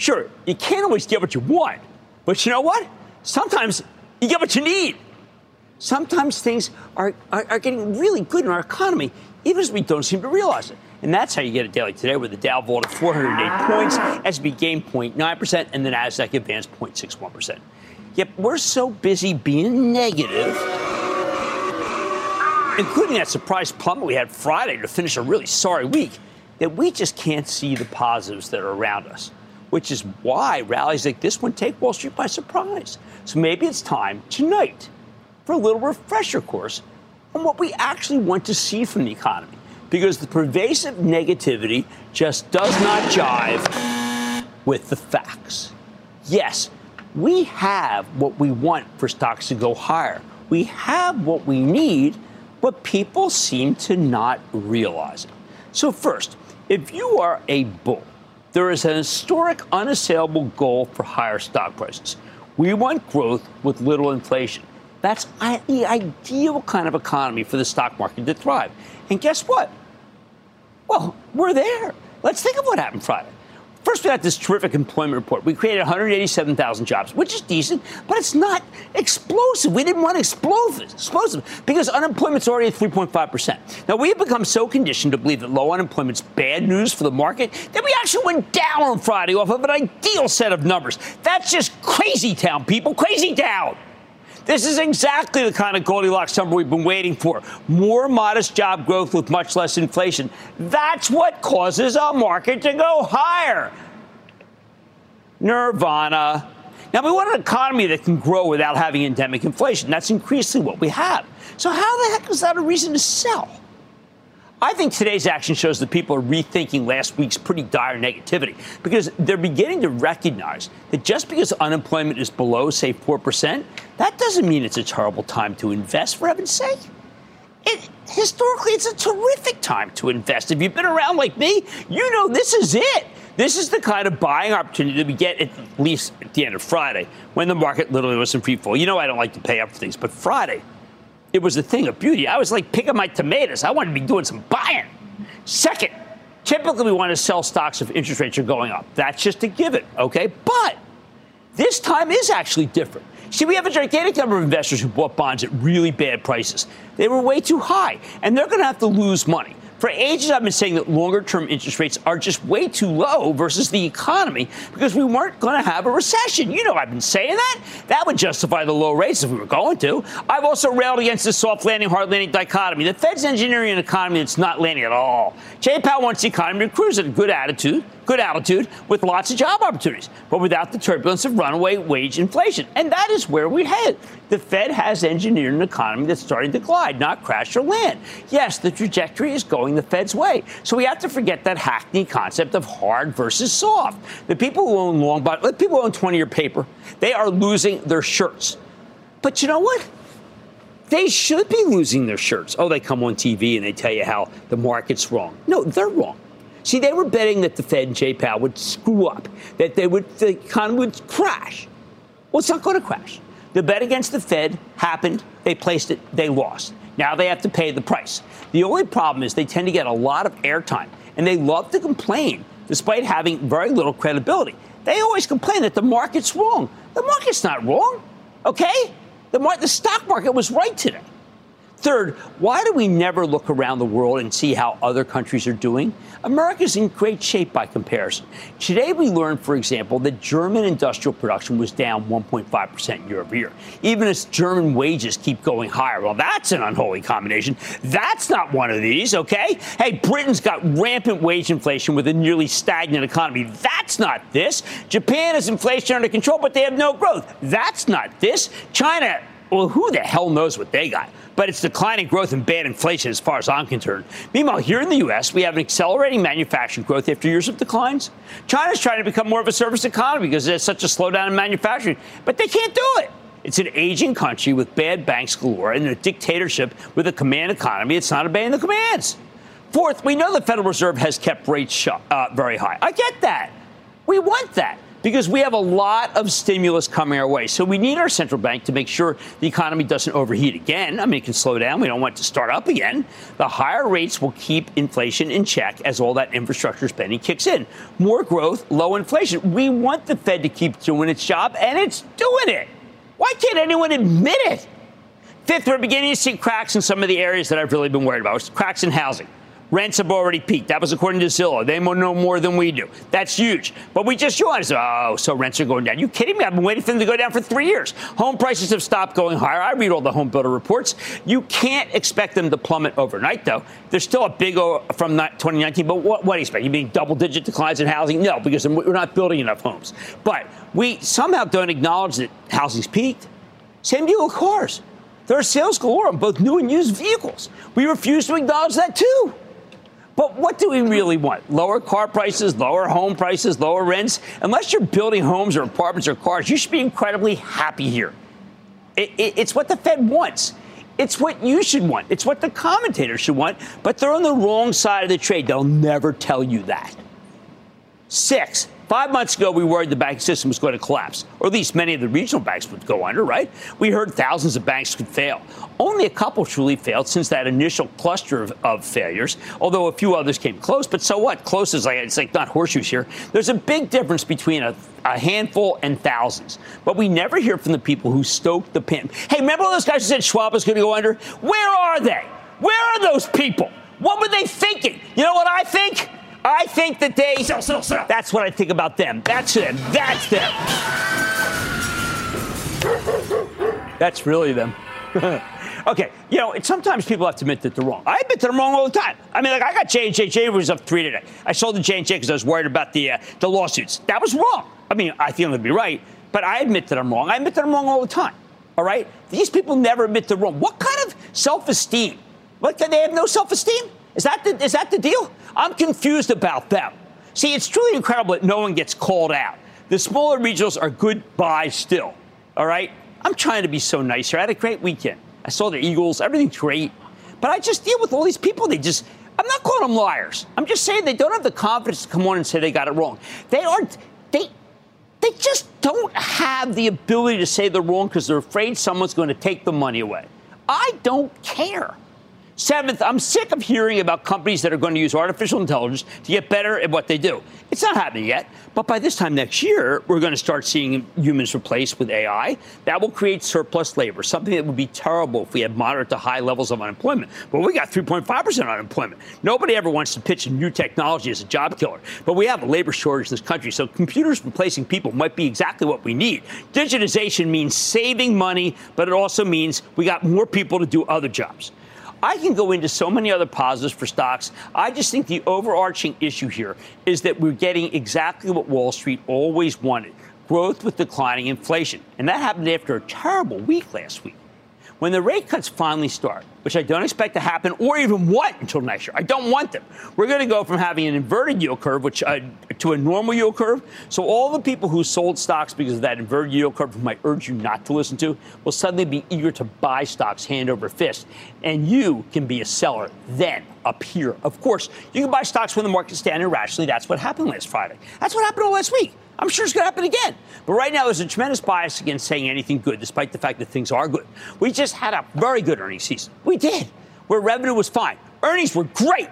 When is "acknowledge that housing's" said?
331.70-332.86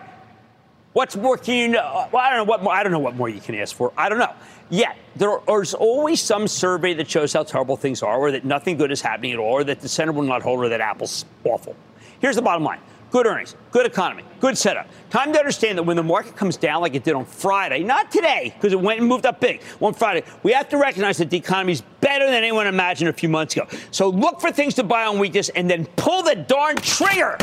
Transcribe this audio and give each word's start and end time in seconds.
What's 0.94 1.14
more 1.14 1.36
can 1.36 1.54
you 1.54 1.68
know? 1.68 1.80
Uh, 1.80 2.08
well, 2.10 2.24
I 2.24 2.30
don't 2.30 2.38
know 2.38 2.50
what 2.50 2.62
more. 2.62 2.72
I 2.72 2.82
don't 2.82 2.90
know 2.92 2.98
what 2.98 3.14
more 3.14 3.28
you 3.28 3.40
can 3.40 3.54
ask 3.54 3.76
for. 3.76 3.92
I 3.96 4.08
don't 4.08 4.18
know. 4.18 4.32
Yet 4.70 4.96
there's 5.14 5.74
always 5.74 6.20
some 6.20 6.48
survey 6.48 6.94
that 6.94 7.10
shows 7.10 7.34
how 7.34 7.42
terrible 7.42 7.76
things 7.76 8.02
are, 8.02 8.16
or 8.16 8.32
that 8.32 8.46
nothing 8.46 8.78
good 8.78 8.90
is 8.90 9.02
happening 9.02 9.32
at 9.32 9.38
all, 9.38 9.52
or 9.52 9.64
that 9.64 9.80
the 9.80 9.88
center 9.88 10.12
will 10.12 10.22
not 10.22 10.42
hold, 10.42 10.64
or 10.64 10.70
that 10.70 10.80
Apple's 10.80 11.26
awful. 11.44 11.76
Here's 12.20 12.36
the 12.36 12.42
bottom 12.42 12.64
line: 12.64 12.80
Good 13.10 13.26
earnings, 13.26 13.56
good 13.70 13.86
economy, 13.86 14.22
good 14.38 14.58
setup. 14.58 14.86
Time 15.08 15.32
to 15.32 15.38
understand 15.38 15.78
that 15.78 15.82
when 15.84 15.96
the 15.96 16.02
market 16.02 16.36
comes 16.36 16.58
down 16.58 16.82
like 16.82 16.94
it 16.94 17.04
did 17.04 17.14
on 17.14 17.24
Friday, 17.24 17.82
not 17.82 18.10
today, 18.10 18.52
because 18.54 18.74
it 18.74 18.80
went 18.80 19.00
and 19.00 19.08
moved 19.08 19.24
up 19.24 19.40
big, 19.40 19.62
on 19.80 19.94
Friday, 19.94 20.24
we 20.42 20.52
have 20.52 20.68
to 20.68 20.76
recognize 20.76 21.16
that 21.16 21.30
the 21.30 21.38
economy 21.38 21.72
is 21.72 21.80
better 22.02 22.26
than 22.26 22.34
anyone 22.34 22.66
imagined 22.66 23.08
a 23.08 23.12
few 23.14 23.30
months 23.30 23.56
ago. 23.56 23.66
So 23.92 24.10
look 24.10 24.42
for 24.42 24.52
things 24.52 24.74
to 24.74 24.82
buy 24.82 25.06
on 25.06 25.18
weakness 25.18 25.48
and 25.48 25.70
then 25.70 25.86
pull 25.96 26.22
the 26.22 26.34
darn 26.34 26.76
trigger. 26.76 27.38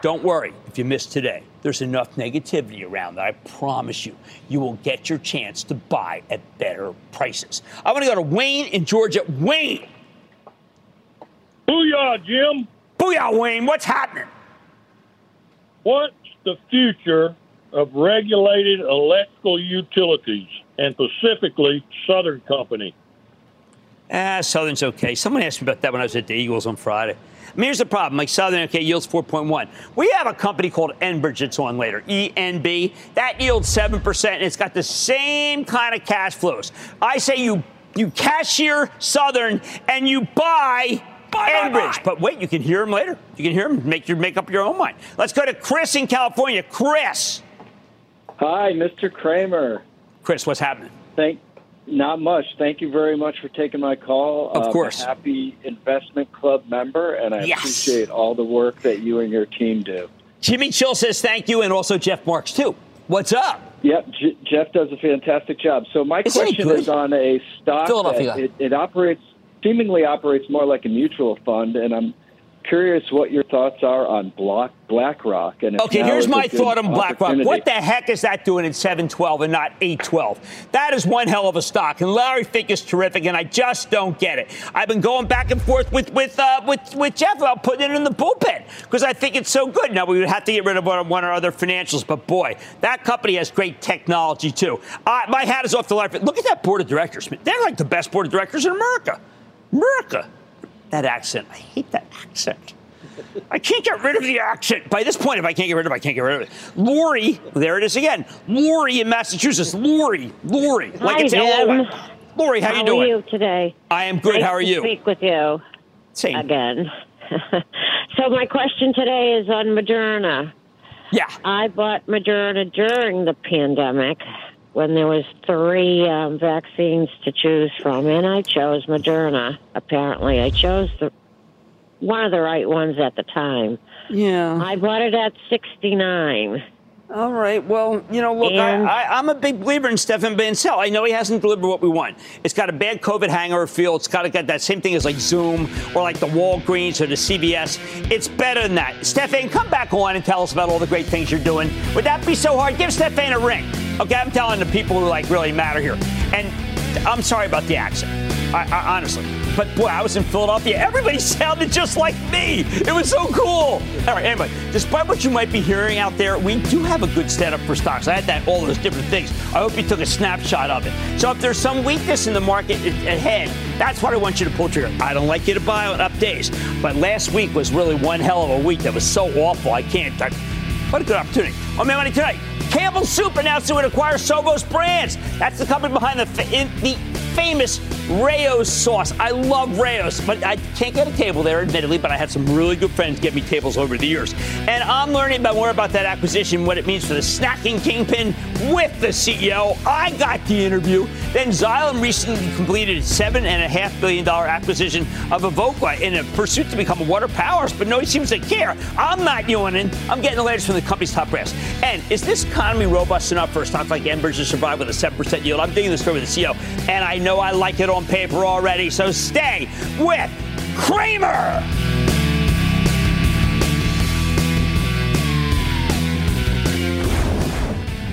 Don't 0.00 0.22
worry 0.22 0.52
if 0.68 0.78
you 0.78 0.84
miss 0.84 1.06
today. 1.06 1.42
There's 1.62 1.82
enough 1.82 2.14
negativity 2.14 2.88
around 2.88 3.16
that 3.16 3.24
I 3.24 3.32
promise 3.32 4.06
you, 4.06 4.14
you 4.48 4.60
will 4.60 4.74
get 4.84 5.10
your 5.10 5.18
chance 5.18 5.64
to 5.64 5.74
buy 5.74 6.22
at 6.30 6.40
better 6.58 6.94
prices. 7.10 7.62
I 7.84 7.90
want 7.90 8.04
to 8.04 8.10
go 8.10 8.14
to 8.14 8.22
Wayne 8.22 8.66
in 8.66 8.84
Georgia. 8.84 9.24
Wayne. 9.28 9.88
Booyah, 11.66 12.24
Jim. 12.24 12.68
Booyah, 12.96 13.36
Wayne. 13.36 13.66
What's 13.66 13.84
happening? 13.84 14.28
What's 15.86 16.14
the 16.42 16.56
future 16.68 17.36
of 17.72 17.94
regulated 17.94 18.80
electrical 18.80 19.60
utilities 19.60 20.48
and 20.78 20.96
specifically 20.96 21.86
Southern 22.08 22.40
Company? 22.40 22.92
Ah, 24.10 24.40
Southern's 24.40 24.82
okay. 24.82 25.14
Someone 25.14 25.44
asked 25.44 25.62
me 25.62 25.66
about 25.66 25.82
that 25.82 25.92
when 25.92 26.00
I 26.00 26.04
was 26.04 26.16
at 26.16 26.26
the 26.26 26.34
Eagles 26.34 26.66
on 26.66 26.74
Friday. 26.74 27.12
I 27.12 27.56
mean, 27.56 27.66
here's 27.66 27.78
the 27.78 27.86
problem. 27.86 28.18
Like 28.18 28.28
Southern, 28.28 28.62
okay, 28.62 28.80
yields 28.80 29.06
4.1. 29.06 29.68
We 29.94 30.10
have 30.16 30.26
a 30.26 30.34
company 30.34 30.70
called 30.70 30.90
Enbridge 31.00 31.38
that's 31.38 31.60
on 31.60 31.78
later, 31.78 32.02
ENB. 32.08 32.92
That 33.14 33.40
yields 33.40 33.68
7%, 33.68 34.28
and 34.28 34.42
it's 34.42 34.56
got 34.56 34.74
the 34.74 34.82
same 34.82 35.64
kind 35.64 35.94
of 35.94 36.04
cash 36.04 36.34
flows. 36.34 36.72
I 37.00 37.18
say 37.18 37.36
you 37.36 37.62
you 37.94 38.10
cashier 38.10 38.90
Southern 38.98 39.60
and 39.88 40.08
you 40.08 40.22
buy 40.34 41.00
Bye, 41.36 41.50
Enbridge. 41.50 41.72
Bye, 41.72 41.80
bye. 41.96 42.02
But 42.04 42.20
wait, 42.20 42.40
you 42.40 42.48
can 42.48 42.62
hear 42.62 42.82
him 42.82 42.90
later. 42.90 43.18
You 43.36 43.44
can 43.44 43.52
hear 43.52 43.68
him. 43.68 43.88
Make 43.88 44.08
your 44.08 44.16
make 44.16 44.36
up 44.36 44.50
your 44.50 44.62
own 44.62 44.78
mind. 44.78 44.96
Let's 45.18 45.32
go 45.32 45.44
to 45.44 45.54
Chris 45.54 45.94
in 45.94 46.06
California. 46.06 46.62
Chris. 46.62 47.42
Hi, 48.38 48.72
Mr. 48.72 49.12
Cramer. 49.12 49.82
Chris, 50.22 50.46
what's 50.46 50.60
happening? 50.60 50.90
Thank 51.14 51.40
not 51.86 52.20
much. 52.20 52.44
Thank 52.58 52.80
you 52.80 52.90
very 52.90 53.16
much 53.16 53.38
for 53.40 53.48
taking 53.48 53.80
my 53.80 53.96
call. 53.96 54.50
Of 54.50 54.72
course. 54.72 55.00
I'm 55.00 55.06
a 55.06 55.08
happy 55.10 55.56
investment 55.62 56.32
club 56.32 56.64
member, 56.68 57.14
and 57.14 57.34
I 57.34 57.44
yes. 57.44 57.58
appreciate 57.58 58.10
all 58.10 58.34
the 58.34 58.44
work 58.44 58.82
that 58.82 59.00
you 59.00 59.20
and 59.20 59.30
your 59.30 59.46
team 59.46 59.82
do. 59.82 60.08
Jimmy 60.40 60.70
Chill 60.70 60.94
says 60.94 61.20
thank 61.20 61.48
you, 61.48 61.62
and 61.62 61.72
also 61.72 61.96
Jeff 61.96 62.26
Marks, 62.26 62.52
too. 62.52 62.74
What's 63.06 63.32
up? 63.32 63.60
Yep, 63.82 64.08
J- 64.20 64.36
Jeff 64.44 64.72
does 64.72 64.90
a 64.90 64.96
fantastic 64.96 65.60
job. 65.60 65.84
So 65.92 66.04
my 66.04 66.22
is 66.24 66.32
question 66.32 66.68
is 66.70 66.88
on 66.88 67.12
a 67.12 67.40
stock 67.62 67.86
that 67.86 68.38
it, 68.38 68.52
it 68.58 68.72
operates 68.72 69.22
seemingly 69.66 70.04
operates 70.04 70.48
more 70.48 70.64
like 70.64 70.84
a 70.84 70.88
mutual 70.88 71.38
fund, 71.44 71.76
and 71.76 71.92
I'm 71.92 72.14
curious 72.68 73.04
what 73.10 73.30
your 73.30 73.44
thoughts 73.44 73.82
are 73.82 74.06
on 74.06 74.32
Black, 74.36 74.72
BlackRock. 74.88 75.62
And 75.62 75.80
okay, 75.80 76.02
here's 76.02 76.26
my 76.28 76.48
thought 76.48 76.78
on 76.78 76.92
BlackRock. 76.92 77.44
What 77.44 77.64
the 77.64 77.70
heck 77.70 78.08
is 78.08 78.20
that 78.22 78.44
doing 78.44 78.66
at 78.66 78.74
712 78.74 79.42
and 79.42 79.52
not 79.52 79.72
812? 79.80 80.68
That 80.72 80.92
is 80.94 81.06
one 81.06 81.28
hell 81.28 81.48
of 81.48 81.56
a 81.56 81.62
stock, 81.62 82.00
and 82.00 82.12
Larry 82.12 82.44
Fink 82.44 82.70
is 82.70 82.82
terrific, 82.82 83.24
and 83.24 83.36
I 83.36 83.42
just 83.42 83.90
don't 83.90 84.18
get 84.18 84.38
it. 84.38 84.50
I've 84.74 84.88
been 84.88 85.00
going 85.00 85.26
back 85.26 85.50
and 85.50 85.60
forth 85.62 85.90
with 85.92 86.12
with 86.12 86.38
uh, 86.38 86.62
with, 86.66 86.94
with 86.94 87.16
Jeff 87.16 87.36
about 87.36 87.62
putting 87.64 87.90
it 87.90 87.94
in 87.94 88.04
the 88.04 88.10
bullpen 88.10 88.64
because 88.82 89.02
I 89.02 89.12
think 89.12 89.34
it's 89.34 89.50
so 89.50 89.66
good. 89.66 89.92
Now 89.92 90.06
we 90.06 90.18
would 90.20 90.28
have 90.28 90.44
to 90.44 90.52
get 90.52 90.64
rid 90.64 90.76
of 90.76 90.84
one, 90.84 91.08
one 91.08 91.24
or 91.24 91.32
other 91.32 91.50
financials, 91.50 92.06
but 92.06 92.26
boy, 92.26 92.56
that 92.82 93.04
company 93.04 93.34
has 93.34 93.50
great 93.50 93.80
technology 93.80 94.52
too. 94.52 94.80
Uh, 95.06 95.22
my 95.28 95.44
hat 95.44 95.64
is 95.64 95.74
off 95.74 95.88
to 95.88 95.94
Larry. 95.96 96.10
Fink. 96.10 96.24
Look 96.24 96.38
at 96.38 96.44
that 96.44 96.62
board 96.62 96.80
of 96.80 96.86
directors. 96.86 97.28
They're 97.28 97.62
like 97.62 97.76
the 97.76 97.84
best 97.84 98.12
board 98.12 98.26
of 98.26 98.32
directors 98.32 98.64
in 98.64 98.72
America. 98.72 99.20
America 99.72 100.28
that 100.90 101.04
accent. 101.04 101.46
I 101.50 101.56
hate 101.56 101.90
that 101.90 102.06
accent. 102.22 102.74
I 103.50 103.58
can't 103.58 103.84
get 103.84 104.02
rid 104.02 104.16
of 104.16 104.22
the 104.22 104.38
accent. 104.38 104.88
By 104.90 105.02
this 105.02 105.16
point, 105.16 105.38
if 105.38 105.44
I 105.44 105.52
can't 105.52 105.68
get 105.68 105.74
rid 105.74 105.86
of 105.86 105.92
it, 105.92 105.94
I 105.94 105.98
can't 105.98 106.14
get 106.14 106.22
rid 106.22 106.36
of 106.36 106.42
it. 106.42 106.50
Lori, 106.76 107.40
there 107.54 107.78
it 107.78 107.84
is 107.84 107.96
again. 107.96 108.24
Lori 108.46 109.00
in 109.00 109.08
Massachusetts. 109.08 109.74
Lori, 109.74 110.32
Lori. 110.44 110.90
Hi, 110.92 111.04
like 111.04 111.24
it's 111.24 111.32
Jim. 111.32 111.86
Lori, 112.36 112.60
how, 112.60 112.68
how 112.68 112.80
you 112.80 112.86
doing? 112.86 112.98
How 112.98 113.04
are 113.04 113.06
you 113.06 113.24
today? 113.30 113.74
I 113.90 114.04
am 114.04 114.18
good. 114.18 114.34
Nice 114.34 114.42
how 114.42 114.50
are 114.50 114.60
you? 114.60 114.80
speak 114.80 115.06
with 115.06 115.22
you. 115.22 115.60
Same. 116.12 116.36
Again. 116.36 116.90
so 118.16 118.28
my 118.28 118.46
question 118.46 118.92
today 118.94 119.34
is 119.40 119.48
on 119.48 119.66
Moderna. 119.66 120.52
Yeah. 121.12 121.28
I 121.44 121.68
bought 121.68 122.06
Moderna 122.06 122.72
during 122.72 123.24
the 123.24 123.34
pandemic 123.34 124.18
when 124.76 124.94
there 124.94 125.06
was 125.06 125.24
three 125.46 126.06
um, 126.06 126.38
vaccines 126.38 127.08
to 127.24 127.32
choose 127.32 127.72
from, 127.80 128.06
and 128.08 128.26
I 128.26 128.42
chose 128.42 128.84
Moderna. 128.84 129.56
Apparently, 129.74 130.38
I 130.38 130.50
chose 130.50 130.90
the 131.00 131.10
one 132.00 132.26
of 132.26 132.30
the 132.30 132.42
right 132.42 132.68
ones 132.68 132.98
at 132.98 133.16
the 133.16 133.22
time. 133.22 133.78
Yeah. 134.10 134.54
I 134.62 134.76
bought 134.76 135.00
it 135.00 135.14
at 135.14 135.32
sixty 135.48 135.94
nine. 135.94 136.62
All 137.08 137.32
right. 137.32 137.64
Well, 137.64 138.04
you 138.10 138.20
know, 138.20 138.34
look, 138.34 138.52
I, 138.52 139.18
am 139.18 139.28
a 139.28 139.34
big 139.34 139.60
believer 139.60 139.88
in 139.88 139.96
Stefan 139.96 140.36
Bancel. 140.36 140.76
I 140.78 140.88
know 140.88 141.04
he 141.04 141.12
hasn't 141.12 141.40
delivered 141.40 141.66
what 141.66 141.80
we 141.80 141.88
want. 141.88 142.18
It's 142.42 142.52
got 142.52 142.68
a 142.68 142.72
bad 142.72 143.00
COVID 143.00 143.28
hangover 143.28 143.68
feel. 143.68 143.94
It's 143.94 144.08
got 144.08 144.22
to 144.22 144.28
get 144.28 144.48
that 144.48 144.60
same 144.60 144.80
thing 144.80 144.94
as 144.96 145.04
like 145.04 145.16
Zoom 145.16 145.70
or 145.94 146.02
like 146.02 146.18
the 146.18 146.26
Walgreens 146.26 147.00
or 147.00 147.06
the 147.06 147.14
CVS. 147.14 148.10
It's 148.10 148.26
better 148.26 148.62
than 148.62 148.74
that. 148.74 149.06
Stefan, 149.06 149.48
come 149.48 149.70
back 149.70 149.94
on 149.94 150.16
and 150.16 150.24
tell 150.24 150.42
us 150.42 150.52
about 150.52 150.68
all 150.68 150.80
the 150.80 150.86
great 150.86 151.06
things 151.06 151.30
you're 151.30 151.38
doing. 151.38 151.70
Would 151.94 152.04
that 152.04 152.26
be 152.26 152.34
so 152.34 152.56
hard? 152.56 152.76
Give 152.76 152.92
Stefan 152.92 153.32
a 153.32 153.38
ring. 153.38 153.64
Okay, 154.00 154.16
I'm 154.16 154.32
telling 154.32 154.58
the 154.58 154.66
people 154.66 154.98
who 154.98 155.06
like 155.06 155.30
really 155.30 155.52
matter 155.52 155.80
here. 155.80 155.96
And 156.34 156.48
I'm 157.06 157.22
sorry 157.22 157.46
about 157.46 157.62
the 157.64 157.76
accent. 157.76 158.35
I, 158.54 158.68
I, 158.70 158.96
honestly. 158.96 159.24
But 159.56 159.74
boy, 159.76 159.86
I 159.86 160.02
was 160.02 160.16
in 160.16 160.22
Philadelphia. 160.24 160.76
Everybody 160.76 161.18
sounded 161.36 161.72
just 161.72 161.96
like 161.96 162.14
me. 162.30 162.60
It 162.66 162.92
was 162.92 163.10
so 163.10 163.26
cool. 163.28 163.82
All 164.06 164.14
right, 164.14 164.24
anyway, 164.24 164.50
despite 164.72 165.08
what 165.08 165.24
you 165.24 165.30
might 165.30 165.50
be 165.50 165.60
hearing 165.60 165.98
out 165.98 166.16
there, 166.16 166.38
we 166.38 166.60
do 166.62 166.82
have 166.82 167.02
a 167.02 167.08
good 167.08 167.30
setup 167.30 167.60
for 167.60 167.74
stocks. 167.74 168.08
I 168.08 168.14
had 168.14 168.24
that 168.24 168.46
all 168.46 168.64
those 168.64 168.78
different 168.78 169.08
things. 169.08 169.30
I 169.54 169.58
hope 169.58 169.76
you 169.76 169.82
took 169.82 170.00
a 170.00 170.06
snapshot 170.06 170.70
of 170.70 170.86
it. 170.86 171.20
So 171.20 171.30
if 171.30 171.40
there's 171.40 171.58
some 171.58 171.84
weakness 171.84 172.26
in 172.26 172.34
the 172.34 172.40
market 172.40 172.76
ahead, 172.84 173.48
that's 173.78 174.02
what 174.02 174.12
I 174.12 174.16
want 174.16 174.40
you 174.40 174.46
to 174.46 174.52
pull 174.56 174.68
trigger. 174.68 174.94
I 175.02 175.14
don't 175.14 175.26
like 175.26 175.46
you 175.48 175.54
to 175.54 175.60
buy 175.60 175.86
on 175.86 176.00
up 176.00 176.16
days, 176.18 176.50
but 176.80 176.96
last 176.96 177.32
week 177.32 177.54
was 177.54 177.72
really 177.72 177.94
one 177.94 178.20
hell 178.20 178.42
of 178.42 178.50
a 178.50 178.66
week 178.66 178.80
that 178.80 178.94
was 178.94 179.04
so 179.04 179.26
awful. 179.40 179.72
I 179.72 179.82
can't. 179.82 180.20
I, 180.20 180.30
what 180.90 181.02
a 181.02 181.04
good 181.04 181.16
opportunity. 181.16 181.54
On 181.78 181.86
Mad 181.86 181.96
Money 181.96 182.12
tonight. 182.12 182.38
Campbell 182.70 183.06
Soup 183.06 183.34
announced 183.36 183.70
it 183.70 183.74
would 183.74 183.84
acquire 183.84 184.14
Sovos 184.14 184.68
Brands. 184.68 185.16
That's 185.38 185.58
the 185.58 185.66
company 185.66 185.94
behind 185.94 186.18
the, 186.18 186.24
the 186.24 186.44
famous 187.36 187.78
Rao's 188.08 188.72
sauce. 188.72 189.12
I 189.20 189.30
love 189.30 189.78
Rao's, 189.78 190.20
but 190.22 190.42
I 190.42 190.56
can't 190.74 190.94
get 190.94 191.06
a 191.06 191.12
table 191.16 191.42
there, 191.42 191.60
admittedly, 191.60 191.98
but 191.98 192.10
I 192.10 192.16
had 192.16 192.30
some 192.30 192.46
really 192.56 192.76
good 192.76 192.90
friends 192.90 193.20
get 193.20 193.34
me 193.34 193.42
tables 193.42 193.76
over 193.76 193.98
the 193.98 194.06
years. 194.06 194.34
And 194.66 194.82
I'm 194.82 195.12
learning 195.12 195.40
about 195.40 195.54
more 195.54 195.70
about 195.70 195.90
that 195.90 196.06
acquisition, 196.06 196.64
what 196.64 196.78
it 196.78 196.86
means 196.86 197.06
for 197.06 197.14
the 197.14 197.20
snacking 197.20 197.82
kingpin 197.82 198.34
with 198.72 198.98
the 199.00 199.08
CEO. 199.08 199.76
I 199.86 200.10
got 200.18 200.44
the 200.46 200.64
interview. 200.64 201.06
Then 201.32 201.48
Xylem 201.48 202.00
recently 202.00 202.54
completed 202.56 202.98
a 202.98 203.00
$7.5 203.00 204.00
billion 204.00 204.28
acquisition 204.28 205.02
of 205.32 205.42
Evoqua 205.42 206.00
in 206.00 206.16
a 206.16 206.24
pursuit 206.34 206.68
to 206.70 206.76
become 206.76 207.00
a 207.00 207.04
water 207.04 207.28
powerhouse, 207.28 207.72
but 207.72 207.86
nobody 207.86 208.06
seems 208.06 208.30
to 208.30 208.38
care. 208.38 208.76
I'm 208.96 209.24
not 209.24 209.48
yawning. 209.48 209.90
I'm 210.08 210.20
getting 210.20 210.36
the 210.36 210.42
latest 210.42 210.66
from 210.66 210.76
the 210.76 210.82
company's 210.82 211.12
top 211.12 211.30
brass. 211.30 211.54
And 211.82 212.02
is 212.10 212.22
this 212.22 212.44
economy 212.44 212.86
robust 212.86 213.32
enough 213.32 213.52
for 213.52 213.62
a 213.62 213.66
stock 213.66 213.90
like 213.90 214.02
Enbridge 214.02 214.36
to 214.36 214.44
survive 214.44 214.78
with 214.78 214.88
a 214.88 214.92
7% 214.92 215.44
yield? 215.44 215.60
I'm 215.60 215.72
digging 215.72 215.90
the 215.90 215.98
story 215.98 216.20
with 216.20 216.34
the 216.34 216.42
CEO, 216.42 216.56
and 216.88 217.04
I 217.04 217.18
know 217.18 217.40
I 217.40 217.50
like 217.50 217.80
it 217.80 217.90
on 217.90 218.06
paper 218.06 218.44
already, 218.44 218.90
so 218.90 219.12
stay 219.12 219.68
with 219.98 220.30
Cramer. 220.76 221.85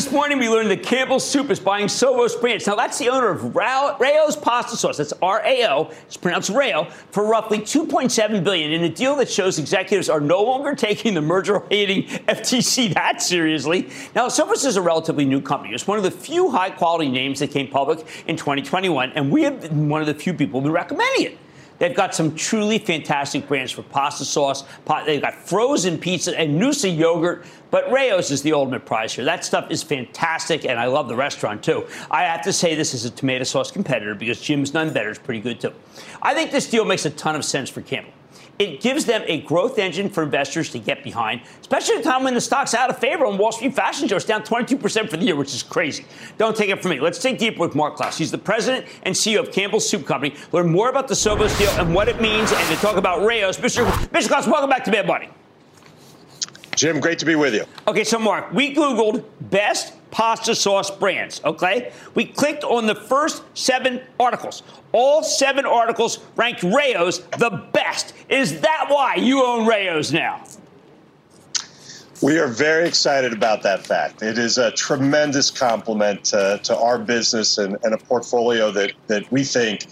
This 0.00 0.10
morning 0.10 0.38
we 0.38 0.48
learned 0.48 0.70
that 0.70 0.82
Campbell 0.82 1.20
Soup 1.20 1.50
is 1.50 1.60
buying 1.60 1.84
Sovos 1.84 2.40
Brands. 2.40 2.66
Now 2.66 2.74
that's 2.74 2.96
the 2.96 3.10
owner 3.10 3.28
of 3.28 3.54
Rao's 3.54 4.34
Pasta 4.34 4.74
Sauce. 4.74 4.96
That's 4.96 5.12
R-A-O. 5.20 5.90
It's 6.06 6.16
pronounced 6.16 6.48
Rayo 6.48 6.84
for 7.10 7.26
roughly 7.26 7.58
2.7 7.58 8.42
billion 8.42 8.72
in 8.72 8.82
a 8.84 8.88
deal 8.88 9.14
that 9.16 9.28
shows 9.28 9.58
executives 9.58 10.08
are 10.08 10.22
no 10.22 10.42
longer 10.42 10.74
taking 10.74 11.12
the 11.12 11.20
merger-hating 11.20 12.04
FTC 12.04 12.94
that 12.94 13.20
seriously. 13.20 13.90
Now 14.14 14.28
Sovos 14.28 14.64
is 14.64 14.78
a 14.78 14.82
relatively 14.82 15.26
new 15.26 15.42
company. 15.42 15.74
It's 15.74 15.86
one 15.86 15.98
of 15.98 16.04
the 16.04 16.10
few 16.10 16.50
high-quality 16.50 17.10
names 17.10 17.40
that 17.40 17.50
came 17.50 17.68
public 17.68 17.98
in 18.26 18.38
2021, 18.38 19.12
and 19.12 19.30
we 19.30 19.42
have 19.42 19.60
been 19.60 19.90
one 19.90 20.00
of 20.00 20.06
the 20.06 20.14
few 20.14 20.32
people 20.32 20.62
who 20.62 20.70
recommending 20.70 21.26
it. 21.26 21.38
They've 21.80 21.96
got 21.96 22.14
some 22.14 22.36
truly 22.36 22.78
fantastic 22.78 23.48
brands 23.48 23.72
for 23.72 23.82
pasta 23.82 24.24
sauce. 24.24 24.64
They've 25.06 25.20
got 25.20 25.34
frozen 25.34 25.98
pizza 25.98 26.38
and 26.38 26.60
Noosa 26.60 26.94
yogurt. 26.94 27.46
But 27.70 27.90
Rao's 27.90 28.30
is 28.30 28.42
the 28.42 28.52
ultimate 28.52 28.84
prize 28.84 29.14
here. 29.14 29.24
That 29.24 29.44
stuff 29.44 29.70
is 29.70 29.82
fantastic, 29.82 30.64
and 30.66 30.78
I 30.78 30.86
love 30.86 31.08
the 31.08 31.16
restaurant 31.16 31.62
too. 31.62 31.86
I 32.10 32.24
have 32.24 32.42
to 32.42 32.52
say 32.52 32.74
this 32.74 32.94
is 32.94 33.04
a 33.06 33.10
tomato 33.10 33.44
sauce 33.44 33.70
competitor 33.70 34.14
because 34.14 34.40
Jim's 34.40 34.74
None 34.74 34.92
Better 34.92 35.10
is 35.10 35.18
pretty 35.18 35.40
good 35.40 35.60
too. 35.60 35.72
I 36.20 36.34
think 36.34 36.50
this 36.50 36.68
deal 36.68 36.84
makes 36.84 37.06
a 37.06 37.10
ton 37.10 37.34
of 37.34 37.44
sense 37.44 37.70
for 37.70 37.80
Campbell. 37.80 38.12
It 38.60 38.80
gives 38.82 39.06
them 39.06 39.22
a 39.26 39.40
growth 39.40 39.78
engine 39.78 40.10
for 40.10 40.22
investors 40.22 40.68
to 40.70 40.78
get 40.78 41.02
behind, 41.02 41.40
especially 41.62 41.94
at 41.96 42.02
a 42.02 42.04
time 42.04 42.22
when 42.22 42.34
the 42.34 42.40
stock's 42.40 42.74
out 42.74 42.90
of 42.90 42.98
favor 42.98 43.24
on 43.24 43.38
Wall 43.38 43.50
Street 43.50 43.74
fashion 43.74 44.06
show. 44.06 44.16
It's 44.16 44.26
down 44.26 44.42
22% 44.42 45.08
for 45.08 45.16
the 45.16 45.24
year, 45.24 45.34
which 45.34 45.54
is 45.54 45.62
crazy. 45.62 46.04
Don't 46.36 46.54
take 46.54 46.68
it 46.68 46.80
from 46.82 46.90
me. 46.90 47.00
Let's 47.00 47.18
take 47.18 47.38
deep 47.38 47.58
with 47.58 47.74
Mark 47.74 47.96
Clouse. 47.96 48.18
He's 48.18 48.30
the 48.30 48.38
president 48.38 48.84
and 49.04 49.14
CEO 49.14 49.40
of 49.40 49.50
Campbell's 49.50 49.88
Soup 49.88 50.06
Company. 50.06 50.36
Learn 50.52 50.70
more 50.70 50.90
about 50.90 51.08
the 51.08 51.14
Sovos 51.14 51.58
deal 51.58 51.70
and 51.70 51.94
what 51.94 52.08
it 52.08 52.20
means, 52.20 52.52
and 52.52 52.68
to 52.68 52.76
talk 52.82 52.96
about 52.96 53.22
Rao's. 53.22 53.56
Mr. 53.56 53.86
Mr. 54.08 54.28
Clouse, 54.28 54.46
welcome 54.46 54.68
back 54.68 54.84
to 54.84 54.90
Mad 54.90 55.06
Money. 55.06 55.30
Jim, 56.76 57.00
great 57.00 57.18
to 57.18 57.26
be 57.26 57.34
with 57.34 57.54
you. 57.54 57.64
Okay, 57.88 58.04
so 58.04 58.18
Mark, 58.18 58.52
we 58.52 58.74
Googled 58.74 59.24
best 59.40 59.94
pasta 60.10 60.54
sauce 60.54 60.90
brands, 60.90 61.40
okay? 61.44 61.92
We 62.14 62.24
clicked 62.24 62.64
on 62.64 62.86
the 62.86 62.94
first 62.94 63.42
seven 63.54 64.00
articles. 64.18 64.62
All 64.92 65.22
seven 65.22 65.64
articles 65.64 66.18
ranked 66.36 66.62
Rao's 66.62 67.20
the 67.38 67.62
best. 67.72 68.14
Is 68.28 68.60
that 68.60 68.86
why 68.88 69.16
you 69.16 69.44
own 69.44 69.66
Rao's 69.66 70.12
now? 70.12 70.44
We 72.22 72.38
are 72.38 72.48
very 72.48 72.86
excited 72.86 73.32
about 73.32 73.62
that 73.62 73.86
fact. 73.86 74.22
It 74.22 74.36
is 74.36 74.58
a 74.58 74.70
tremendous 74.72 75.50
compliment 75.50 76.24
to, 76.26 76.60
to 76.64 76.76
our 76.76 76.98
business 76.98 77.56
and, 77.56 77.78
and, 77.82 77.94
a 77.94 77.98
portfolio 77.98 78.70
that, 78.72 78.92
that 79.06 79.30
we 79.32 79.42
think 79.42 79.86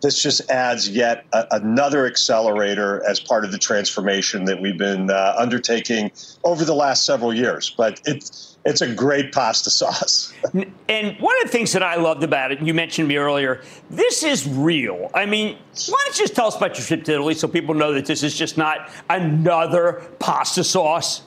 this 0.00 0.22
just 0.22 0.50
adds 0.50 0.88
yet 0.88 1.26
a, 1.34 1.46
another 1.50 2.06
accelerator 2.06 3.06
as 3.06 3.20
part 3.20 3.44
of 3.44 3.52
the 3.52 3.58
transformation 3.58 4.46
that 4.46 4.62
we've 4.62 4.78
been 4.78 5.10
uh, 5.10 5.34
undertaking 5.36 6.10
over 6.42 6.64
the 6.64 6.74
last 6.74 7.04
several 7.04 7.34
years. 7.34 7.68
But 7.76 8.00
it's 8.06 8.53
it's 8.64 8.80
a 8.80 8.92
great 8.92 9.32
pasta 9.32 9.70
sauce. 9.70 10.32
and 10.88 11.16
one 11.18 11.36
of 11.42 11.44
the 11.44 11.48
things 11.50 11.72
that 11.72 11.82
I 11.82 11.96
loved 11.96 12.22
about 12.22 12.50
it, 12.50 12.60
you 12.60 12.72
mentioned 12.72 13.08
me 13.08 13.16
earlier, 13.16 13.62
this 13.90 14.22
is 14.22 14.48
real. 14.48 15.10
I 15.12 15.26
mean, 15.26 15.58
why 15.88 16.00
don't 16.04 16.18
you 16.18 16.24
just 16.24 16.34
tell 16.34 16.46
us 16.46 16.56
about 16.56 16.76
your 16.78 16.86
trip 16.86 17.04
to 17.04 17.12
Italy 17.12 17.34
so 17.34 17.46
people 17.46 17.74
know 17.74 17.92
that 17.92 18.06
this 18.06 18.22
is 18.22 18.34
just 18.34 18.56
not 18.56 18.90
another 19.10 20.02
pasta 20.18 20.64
sauce? 20.64 21.22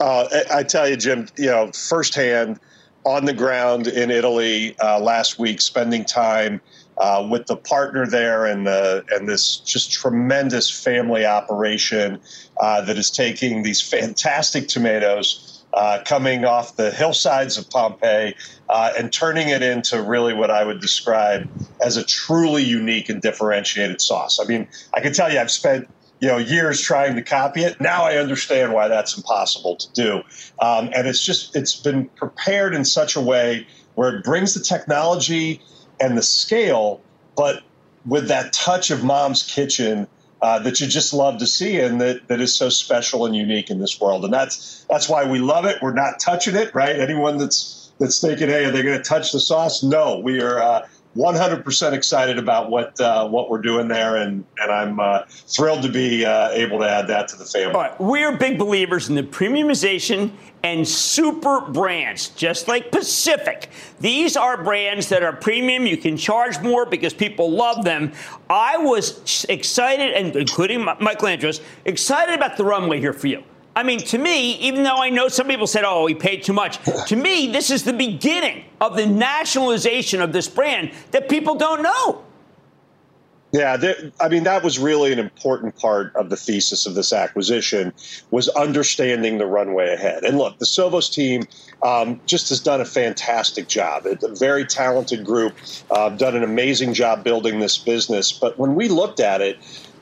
Uh, 0.00 0.28
I 0.52 0.62
tell 0.62 0.88
you, 0.88 0.96
Jim, 0.96 1.28
you 1.36 1.46
know, 1.46 1.70
firsthand 1.72 2.58
on 3.04 3.24
the 3.24 3.32
ground 3.32 3.86
in 3.86 4.10
Italy 4.10 4.76
uh, 4.80 4.98
last 4.98 5.38
week, 5.38 5.60
spending 5.60 6.04
time 6.04 6.60
uh, 6.98 7.26
with 7.30 7.46
the 7.46 7.56
partner 7.56 8.06
there 8.06 8.46
and 8.46 8.66
the, 8.66 9.04
and 9.10 9.28
this 9.28 9.56
just 9.56 9.92
tremendous 9.92 10.68
family 10.68 11.24
operation 11.24 12.20
uh, 12.60 12.80
that 12.82 12.98
is 12.98 13.10
taking 13.10 13.62
these 13.62 13.80
fantastic 13.80 14.66
tomatoes 14.66 15.47
uh, 15.72 16.00
coming 16.04 16.44
off 16.44 16.76
the 16.76 16.90
hillsides 16.90 17.58
of 17.58 17.68
Pompeii 17.70 18.34
uh, 18.68 18.92
and 18.98 19.12
turning 19.12 19.48
it 19.48 19.62
into 19.62 20.02
really 20.02 20.34
what 20.34 20.50
I 20.50 20.64
would 20.64 20.80
describe 20.80 21.48
as 21.80 21.96
a 21.96 22.04
truly 22.04 22.62
unique 22.62 23.08
and 23.08 23.20
differentiated 23.20 24.00
sauce. 24.00 24.40
I 24.40 24.44
mean, 24.44 24.68
I 24.94 25.00
can 25.00 25.12
tell 25.12 25.32
you, 25.32 25.38
I've 25.38 25.50
spent 25.50 25.88
you 26.20 26.28
know 26.28 26.38
years 26.38 26.80
trying 26.80 27.14
to 27.16 27.22
copy 27.22 27.62
it. 27.62 27.80
Now 27.80 28.04
I 28.04 28.16
understand 28.16 28.72
why 28.72 28.88
that's 28.88 29.16
impossible 29.16 29.76
to 29.76 29.92
do, 29.92 30.16
um, 30.60 30.90
and 30.94 31.06
it's 31.06 31.24
just 31.24 31.54
it's 31.54 31.76
been 31.76 32.08
prepared 32.16 32.74
in 32.74 32.84
such 32.84 33.14
a 33.14 33.20
way 33.20 33.66
where 33.94 34.16
it 34.16 34.24
brings 34.24 34.54
the 34.54 34.60
technology 34.60 35.60
and 36.00 36.16
the 36.16 36.22
scale, 36.22 37.00
but 37.36 37.62
with 38.06 38.28
that 38.28 38.52
touch 38.52 38.90
of 38.90 39.04
mom's 39.04 39.42
kitchen 39.42 40.06
uh, 40.40 40.58
that 40.60 40.80
you 40.80 40.86
just 40.86 41.12
love 41.12 41.38
to 41.38 41.46
see 41.46 41.80
and 41.80 42.00
that, 42.00 42.28
that 42.28 42.40
is 42.40 42.54
so 42.54 42.68
special 42.68 43.26
and 43.26 43.34
unique 43.34 43.70
in 43.70 43.78
this 43.78 44.00
world. 44.00 44.24
And 44.24 44.32
that's 44.32 44.84
that's 44.88 45.08
why 45.08 45.24
we 45.28 45.38
love 45.38 45.64
it. 45.64 45.78
We're 45.82 45.94
not 45.94 46.20
touching 46.20 46.54
it, 46.54 46.74
right? 46.74 46.98
Anyone 46.98 47.38
that's 47.38 47.92
that's 47.98 48.20
thinking, 48.20 48.48
hey, 48.48 48.64
are 48.64 48.70
they 48.70 48.82
going 48.82 48.96
to 48.96 49.02
touch 49.02 49.32
the 49.32 49.40
sauce? 49.40 49.82
No, 49.82 50.20
we 50.20 50.40
are 50.40 50.60
uh, 50.60 50.86
100% 51.16 51.92
excited 51.92 52.38
about 52.38 52.70
what 52.70 53.00
uh, 53.00 53.26
what 53.28 53.50
we're 53.50 53.60
doing 53.60 53.88
there, 53.88 54.16
and 54.16 54.44
and 54.58 54.70
I'm 54.70 55.00
uh, 55.00 55.22
thrilled 55.28 55.82
to 55.82 55.88
be 55.88 56.24
uh, 56.24 56.50
able 56.50 56.78
to 56.80 56.88
add 56.88 57.08
that 57.08 57.28
to 57.28 57.36
the 57.36 57.44
family. 57.44 57.74
All 57.74 57.80
right, 57.80 58.00
we 58.00 58.22
are 58.22 58.36
big 58.36 58.58
believers 58.58 59.08
in 59.08 59.14
the 59.14 59.22
premiumization 59.22 60.30
and 60.62 60.86
super 60.86 61.60
brands, 61.60 62.28
just 62.30 62.68
like 62.68 62.90
Pacific. 62.90 63.70
These 64.00 64.36
are 64.36 64.62
brands 64.62 65.08
that 65.08 65.22
are 65.22 65.32
premium. 65.32 65.86
You 65.86 65.96
can 65.96 66.16
charge 66.16 66.60
more 66.60 66.84
because 66.84 67.14
people 67.14 67.50
love 67.50 67.84
them. 67.84 68.12
I 68.50 68.76
was 68.76 69.46
excited, 69.48 70.14
and 70.14 70.36
including 70.36 70.84
Michael 70.84 71.28
Andros, 71.28 71.60
excited 71.84 72.34
about 72.34 72.56
the 72.56 72.64
runway 72.64 73.00
here 73.00 73.12
for 73.12 73.28
you. 73.28 73.44
I 73.78 73.84
mean, 73.84 74.00
to 74.00 74.18
me, 74.18 74.56
even 74.56 74.82
though 74.82 74.96
I 74.96 75.08
know 75.08 75.28
some 75.28 75.46
people 75.46 75.68
said, 75.68 75.84
oh, 75.86 76.04
he 76.06 76.14
paid 76.16 76.42
too 76.42 76.52
much, 76.52 76.80
to 77.06 77.14
me, 77.14 77.46
this 77.46 77.70
is 77.70 77.84
the 77.84 77.92
beginning 77.92 78.64
of 78.80 78.96
the 78.96 79.06
nationalization 79.06 80.20
of 80.20 80.32
this 80.32 80.48
brand 80.48 80.90
that 81.12 81.28
people 81.28 81.54
don't 81.54 81.84
know. 81.84 82.24
Yeah, 83.52 83.76
there, 83.76 83.94
I 84.20 84.28
mean 84.28 84.42
that 84.44 84.62
was 84.62 84.78
really 84.78 85.10
an 85.12 85.18
important 85.18 85.76
part 85.78 86.14
of 86.16 86.28
the 86.28 86.36
thesis 86.36 86.86
of 86.86 86.94
this 86.94 87.14
acquisition 87.14 87.94
was 88.30 88.48
understanding 88.50 89.38
the 89.38 89.46
runway 89.46 89.94
ahead. 89.94 90.24
And 90.24 90.36
look, 90.36 90.58
the 90.58 90.66
Sovos 90.66 91.10
team 91.10 91.44
um, 91.82 92.20
just 92.26 92.50
has 92.50 92.60
done 92.60 92.82
a 92.82 92.84
fantastic 92.84 93.68
job. 93.68 94.04
It's 94.04 94.24
a 94.24 94.34
very 94.34 94.66
talented 94.66 95.24
group, 95.24 95.54
uh, 95.90 96.10
done 96.10 96.36
an 96.36 96.42
amazing 96.42 96.92
job 96.92 97.24
building 97.24 97.60
this 97.60 97.78
business. 97.78 98.32
But 98.32 98.58
when 98.58 98.74
we 98.74 98.88
looked 98.88 99.20
at 99.20 99.40
it, 99.40 99.56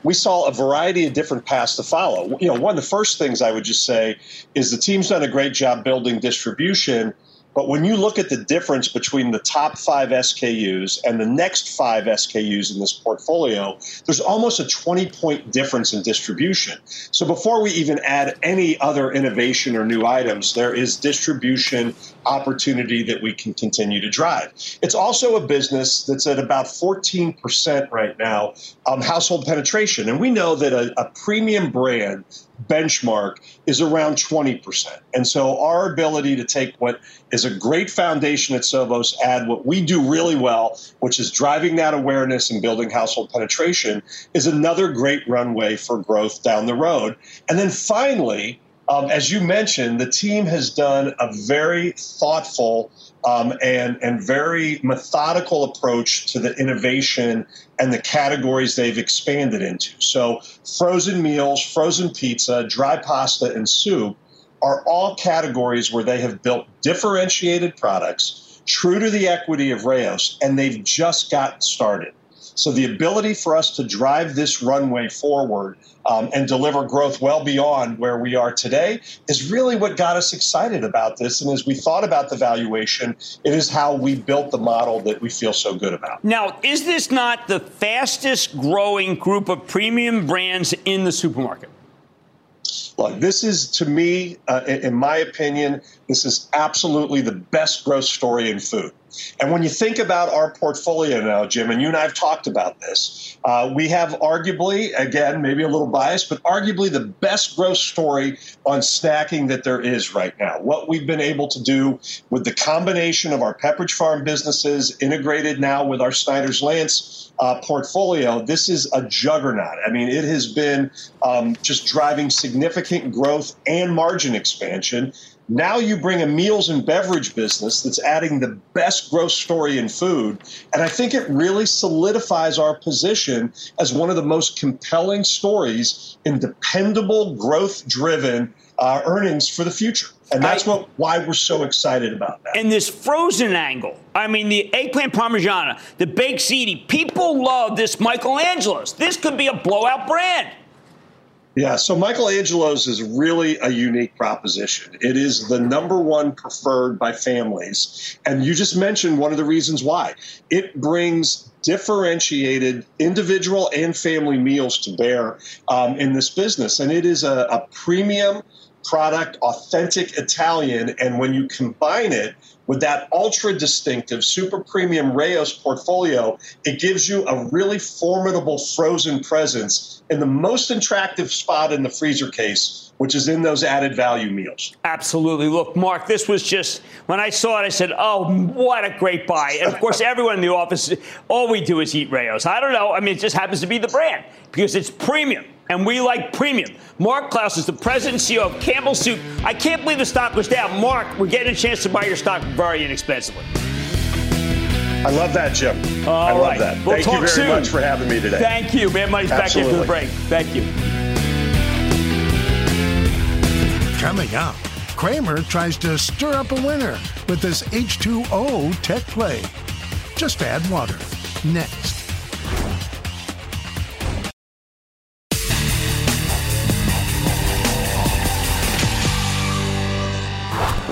we 0.07 0.13
saw 0.13 0.47
a 0.47 0.53
variety 0.53 1.05
of 1.05 1.11
different 1.11 1.45
paths 1.45 1.75
to 1.75 1.83
follow. 1.83 2.37
You 2.39 2.47
know, 2.47 2.57
one 2.57 2.77
of 2.77 2.81
the 2.81 2.89
first 2.89 3.17
things 3.17 3.41
I 3.41 3.51
would 3.51 3.65
just 3.65 3.83
say 3.83 4.17
is 4.55 4.71
the 4.71 4.77
team's 4.77 5.09
done 5.09 5.21
a 5.21 5.27
great 5.27 5.53
job 5.53 5.83
building 5.83 6.21
distribution 6.21 7.13
but 7.57 7.67
when 7.67 7.83
you 7.83 7.97
look 7.97 8.19
at 8.19 8.29
the 8.29 8.37
difference 8.37 8.87
between 8.87 9.31
the 9.31 9.39
top 9.39 9.79
five 9.79 10.09
SKUs 10.09 10.99
and 11.03 11.19
the 11.19 11.25
next 11.25 11.75
five 11.75 12.03
SKUs 12.03 12.71
in 12.71 12.79
this 12.79 12.93
portfolio, 12.93 13.75
there's 14.05 14.19
almost 14.19 14.59
a 14.59 14.67
20 14.67 15.09
point 15.09 15.51
difference 15.51 15.91
in 15.91 16.03
distribution. 16.03 16.77
So 16.85 17.25
before 17.25 17.63
we 17.63 17.71
even 17.71 17.99
add 18.05 18.37
any 18.43 18.79
other 18.79 19.11
innovation 19.11 19.75
or 19.75 19.87
new 19.87 20.05
items, 20.05 20.53
there 20.53 20.71
is 20.71 20.97
distribution 20.97 21.95
opportunity 22.27 23.01
that 23.01 23.23
we 23.23 23.33
can 23.33 23.55
continue 23.55 24.01
to 24.01 24.09
drive. 24.11 24.53
It's 24.83 24.93
also 24.93 25.35
a 25.35 25.41
business 25.41 26.03
that's 26.03 26.27
at 26.27 26.37
about 26.37 26.67
14% 26.67 27.89
right 27.89 28.15
now 28.19 28.53
um, 28.85 29.01
household 29.01 29.47
penetration. 29.47 30.09
And 30.09 30.19
we 30.19 30.29
know 30.29 30.55
that 30.55 30.73
a, 30.73 30.93
a 31.01 31.09
premium 31.15 31.71
brand 31.71 32.23
benchmark 32.65 33.37
is 33.65 33.81
around 33.81 34.15
20%. 34.15 34.99
And 35.13 35.27
so 35.27 35.59
our 35.59 35.91
ability 35.91 36.35
to 36.35 36.43
take 36.43 36.75
what 36.79 36.99
is 37.31 37.45
a 37.45 37.53
great 37.53 37.89
foundation 37.89 38.55
at 38.55 38.61
Sovos, 38.61 39.15
add 39.23 39.47
what 39.47 39.65
we 39.65 39.81
do 39.81 40.01
really 40.01 40.35
well, 40.35 40.79
which 40.99 41.19
is 41.19 41.31
driving 41.31 41.75
that 41.75 41.93
awareness 41.93 42.49
and 42.49 42.61
building 42.61 42.89
household 42.89 43.29
penetration, 43.29 44.01
is 44.33 44.47
another 44.47 44.91
great 44.91 45.27
runway 45.27 45.75
for 45.75 45.99
growth 45.99 46.43
down 46.43 46.65
the 46.65 46.75
road. 46.75 47.15
And 47.49 47.59
then 47.59 47.69
finally, 47.69 48.59
um, 48.89 49.09
as 49.11 49.31
you 49.31 49.41
mentioned, 49.41 49.99
the 49.99 50.09
team 50.09 50.45
has 50.45 50.69
done 50.69 51.13
a 51.19 51.31
very 51.33 51.91
thoughtful 51.91 52.91
um, 53.25 53.53
and, 53.61 53.97
and 54.01 54.21
very 54.21 54.79
methodical 54.83 55.65
approach 55.65 56.31
to 56.31 56.39
the 56.39 56.53
innovation 56.55 57.45
and 57.79 57.91
the 57.91 58.01
categories 58.01 58.75
they've 58.75 58.97
expanded 58.97 59.61
into. 59.61 59.91
So, 59.99 60.41
frozen 60.77 61.21
meals, 61.21 61.61
frozen 61.61 62.11
pizza, 62.11 62.65
dry 62.67 62.97
pasta, 62.97 63.53
and 63.53 63.67
soup 63.67 64.15
are 64.61 64.83
all 64.83 65.15
categories 65.15 65.91
where 65.91 66.03
they 66.03 66.19
have 66.21 66.41
built 66.41 66.67
differentiated 66.81 67.75
products 67.75 68.61
true 68.65 68.99
to 68.99 69.09
the 69.09 69.27
equity 69.27 69.71
of 69.71 69.85
Rao's, 69.85 70.37
and 70.41 70.57
they've 70.57 70.83
just 70.83 71.31
gotten 71.31 71.61
started. 71.61 72.13
So 72.57 72.71
the 72.71 72.85
ability 72.85 73.35
for 73.35 73.55
us 73.55 73.75
to 73.75 73.83
drive 73.83 74.33
this 74.33 74.63
runway 74.63 75.09
forward 75.09 75.77
um, 76.07 76.29
and 76.33 76.47
deliver 76.47 76.83
growth 76.85 77.21
well 77.21 77.43
beyond 77.43 77.99
where 77.99 78.17
we 78.17 78.35
are 78.35 78.51
today 78.51 78.99
is 79.27 79.51
really 79.51 79.75
what 79.75 79.95
got 79.95 80.17
us 80.17 80.33
excited 80.33 80.83
about 80.83 81.17
this. 81.17 81.39
And 81.39 81.51
as 81.51 81.67
we 81.67 81.75
thought 81.75 82.03
about 82.03 82.29
the 82.29 82.35
valuation, 82.35 83.15
it 83.43 83.53
is 83.53 83.69
how 83.69 83.93
we 83.93 84.15
built 84.15 84.49
the 84.49 84.57
model 84.57 84.99
that 85.01 85.21
we 85.21 85.29
feel 85.29 85.53
so 85.53 85.75
good 85.75 85.93
about. 85.93 86.23
Now, 86.23 86.57
is 86.63 86.85
this 86.85 87.11
not 87.11 87.47
the 87.47 87.59
fastest 87.59 88.57
growing 88.59 89.15
group 89.15 89.49
of 89.49 89.67
premium 89.67 90.25
brands 90.25 90.73
in 90.85 91.03
the 91.03 91.11
supermarket? 91.11 91.69
Look, 92.97 93.19
this 93.19 93.43
is 93.43 93.69
to 93.71 93.85
me, 93.85 94.37
uh, 94.47 94.61
in 94.65 94.95
my 94.95 95.17
opinion, 95.17 95.81
this 96.07 96.25
is 96.25 96.49
absolutely 96.53 97.21
the 97.21 97.33
best 97.33 97.85
growth 97.85 98.05
story 98.05 98.49
in 98.49 98.59
food. 98.59 98.91
And 99.39 99.51
when 99.51 99.63
you 99.63 99.69
think 99.69 99.99
about 99.99 100.29
our 100.29 100.53
portfolio 100.53 101.21
now, 101.21 101.45
Jim, 101.45 101.69
and 101.69 101.81
you 101.81 101.87
and 101.87 101.97
I 101.97 102.01
have 102.01 102.13
talked 102.13 102.47
about 102.47 102.79
this, 102.79 103.37
uh, 103.45 103.71
we 103.75 103.87
have 103.89 104.11
arguably, 104.19 104.91
again, 104.97 105.41
maybe 105.41 105.63
a 105.63 105.67
little 105.67 105.87
biased, 105.87 106.29
but 106.29 106.41
arguably 106.43 106.91
the 106.91 107.01
best 107.01 107.55
growth 107.55 107.77
story 107.77 108.37
on 108.65 108.79
snacking 108.79 109.47
that 109.47 109.63
there 109.63 109.79
is 109.79 110.13
right 110.13 110.33
now. 110.39 110.59
What 110.59 110.89
we've 110.89 111.07
been 111.07 111.21
able 111.21 111.47
to 111.49 111.63
do 111.63 111.99
with 112.29 112.45
the 112.45 112.53
combination 112.53 113.33
of 113.33 113.41
our 113.41 113.57
Pepperidge 113.57 113.91
Farm 113.91 114.23
businesses 114.23 114.97
integrated 115.01 115.59
now 115.59 115.85
with 115.85 116.01
our 116.01 116.11
Snyder's 116.11 116.61
Lance 116.61 117.31
uh, 117.39 117.61
portfolio, 117.61 118.43
this 118.43 118.67
is 118.67 118.91
a 118.93 119.07
juggernaut. 119.07 119.77
I 119.85 119.91
mean, 119.91 120.09
it 120.09 120.23
has 120.23 120.51
been 120.51 120.89
um, 121.21 121.55
just 121.61 121.85
driving 121.85 122.29
significant 122.29 123.13
growth 123.13 123.55
and 123.67 123.93
margin 123.93 124.35
expansion 124.35 125.13
Now 125.49 125.77
you 125.77 125.95
bring 125.95 126.21
a 126.21 126.27
meals 126.27 126.69
and 126.69 126.85
beverage 126.85 127.33
business 127.33 127.81
that's 127.83 127.99
adding 128.03 128.39
the 128.39 128.57
best 128.73 129.09
growth 129.09 129.31
story 129.31 129.77
in 129.77 129.87
food. 129.87 130.39
And 130.73 130.83
I 130.83 130.89
think 130.89 131.13
it 131.13 131.27
really 131.29 131.65
solidifies 131.65 132.59
our 132.59 132.75
position 132.75 133.53
as 133.79 133.93
one 133.93 134.09
of 134.09 134.17
the 134.17 134.23
most 134.23 134.59
compelling 134.59 135.23
stories 135.23 136.17
in 136.25 136.39
dependable, 136.39 137.35
growth 137.35 137.87
driven 137.87 138.53
uh, 138.77 139.01
earnings 139.05 139.47
for 139.47 139.63
the 139.63 139.71
future. 139.71 140.07
And 140.33 140.43
that's 140.43 140.67
I, 140.67 140.71
what 140.71 140.89
why 140.97 141.19
we're 141.19 141.33
so 141.33 141.63
excited 141.63 142.13
about 142.13 142.43
that. 142.43 142.57
And 142.57 142.69
this 142.69 142.89
frozen 142.89 143.55
angle, 143.55 143.97
I 144.13 144.27
mean, 144.27 144.49
the 144.49 144.73
eggplant 144.73 145.13
parmigiana, 145.13 145.79
the 145.97 146.07
baked 146.07 146.41
ziti, 146.41 146.85
people 146.89 147.41
love 147.41 147.77
this 147.77 147.99
Michelangelo's. 147.99 148.93
This 148.93 149.15
could 149.15 149.37
be 149.37 149.47
a 149.47 149.55
blowout 149.55 150.07
brand. 150.07 150.49
Yeah, 151.57 151.77
so 151.77 151.95
Michelangelo's 151.95 152.85
is 152.85 153.01
really 153.01 153.57
a 153.57 153.69
unique 153.69 154.15
proposition. 154.15 154.95
It 155.01 155.17
is 155.17 155.47
the 155.47 155.59
number 155.59 155.99
one 155.99 156.33
preferred 156.33 156.99
by 156.99 157.13
families. 157.13 158.19
And 158.27 158.45
you 158.45 158.53
just 158.53 158.77
mentioned 158.77 159.17
one 159.17 159.31
of 159.31 159.37
the 159.37 159.43
reasons 159.43 159.83
why. 159.83 160.13
It 160.51 160.79
brings 160.79 161.49
differentiated 161.63 162.85
individual 162.99 163.71
and 163.75 163.97
family 163.97 164.37
meals 164.37 164.77
to 164.81 164.95
bear 164.97 165.39
um, 165.67 165.97
in 165.97 166.13
this 166.13 166.29
business. 166.29 166.79
And 166.79 166.91
it 166.91 167.07
is 167.07 167.23
a, 167.23 167.47
a 167.49 167.67
premium 167.71 168.43
product, 168.87 169.37
authentic 169.41 170.17
Italian. 170.17 170.95
And 170.99 171.19
when 171.19 171.33
you 171.33 171.47
combine 171.47 172.13
it 172.13 172.35
with 172.67 172.81
that 172.81 173.07
ultra 173.11 173.53
distinctive 173.53 174.23
super 174.23 174.59
premium 174.59 175.13
Rao's 175.13 175.53
portfolio, 175.53 176.37
it 176.65 176.79
gives 176.79 177.07
you 177.07 177.25
a 177.27 177.45
really 177.49 177.79
formidable 177.79 178.57
frozen 178.57 179.21
presence 179.21 180.01
in 180.09 180.19
the 180.19 180.25
most 180.25 180.71
attractive 180.71 181.31
spot 181.31 181.73
in 181.73 181.83
the 181.83 181.89
freezer 181.89 182.29
case, 182.29 182.91
which 182.97 183.15
is 183.15 183.27
in 183.27 183.41
those 183.41 183.63
added 183.63 183.95
value 183.95 184.31
meals. 184.31 184.75
Absolutely. 184.83 185.47
Look, 185.47 185.75
Mark, 185.75 186.07
this 186.07 186.27
was 186.27 186.43
just, 186.43 186.81
when 187.07 187.19
I 187.19 187.29
saw 187.29 187.61
it, 187.61 187.65
I 187.65 187.69
said, 187.69 187.91
oh, 187.97 188.33
what 188.47 188.85
a 188.85 188.97
great 188.97 189.27
buy. 189.27 189.57
And 189.61 189.73
of 189.73 189.79
course, 189.79 190.01
everyone 190.01 190.35
in 190.35 190.41
the 190.41 190.53
office, 190.53 190.93
all 191.27 191.49
we 191.49 191.61
do 191.61 191.79
is 191.79 191.93
eat 191.95 192.11
Rao's. 192.11 192.45
I 192.45 192.59
don't 192.59 192.73
know. 192.73 192.91
I 192.91 192.99
mean, 192.99 193.15
it 193.15 193.19
just 193.19 193.35
happens 193.35 193.61
to 193.61 193.67
be 193.67 193.77
the 193.77 193.87
brand 193.87 194.25
because 194.51 194.75
it's 194.75 194.89
premium 194.89 195.45
and 195.69 195.85
we 195.85 195.99
like 196.01 196.33
premium. 196.33 196.71
Mark 196.99 197.29
Clouse 197.29 197.57
is 197.57 197.65
the 197.65 197.73
president 197.73 198.21
and 198.29 198.37
CEO 198.37 198.41
of 198.41 198.59
Campbell 198.61 198.95
Soup. 198.95 199.19
I 199.43 199.53
can't 199.53 199.83
believe 199.83 199.99
the 199.99 200.05
stock 200.05 200.33
was 200.33 200.47
down. 200.47 200.79
Mark, 200.81 201.07
we're 201.19 201.27
getting 201.27 201.51
a 201.51 201.55
chance 201.55 201.83
to 201.83 201.89
buy 201.89 202.05
your 202.05 202.15
stock 202.15 202.41
very 202.41 202.83
inexpensively. 202.83 203.43
I 205.05 205.11
love 205.11 205.31
that, 205.33 205.53
Jim. 205.55 205.77
All 206.07 206.27
I 206.27 206.31
love 206.31 206.41
right. 206.41 206.59
that. 206.59 206.85
We'll 206.85 206.95
Thank 206.95 207.05
talk 207.05 207.13
you 207.13 207.19
very 207.19 207.29
soon. 207.29 207.49
much 207.49 207.67
for 207.69 207.79
having 207.79 208.09
me 208.09 208.19
today. 208.19 208.39
Thank 208.39 208.73
you. 208.73 208.89
Mad 208.89 209.11
Money's 209.11 209.31
Absolutely. 209.31 209.73
back 209.73 209.81
after 209.81 209.81
the 209.81 209.87
break. 209.87 210.09
Thank 210.27 210.55
you. 210.55 210.63
Coming 213.99 214.33
up, 214.35 214.55
Cramer 214.95 215.41
tries 215.43 215.77
to 215.77 215.97
stir 215.97 216.33
up 216.33 216.51
a 216.51 216.55
winner 216.55 216.97
with 217.29 217.41
this 217.41 217.61
H2O 217.63 218.81
tech 218.81 219.03
play. 219.03 219.41
Just 220.15 220.41
add 220.41 220.67
water. 220.71 220.97
Next. 221.45 221.96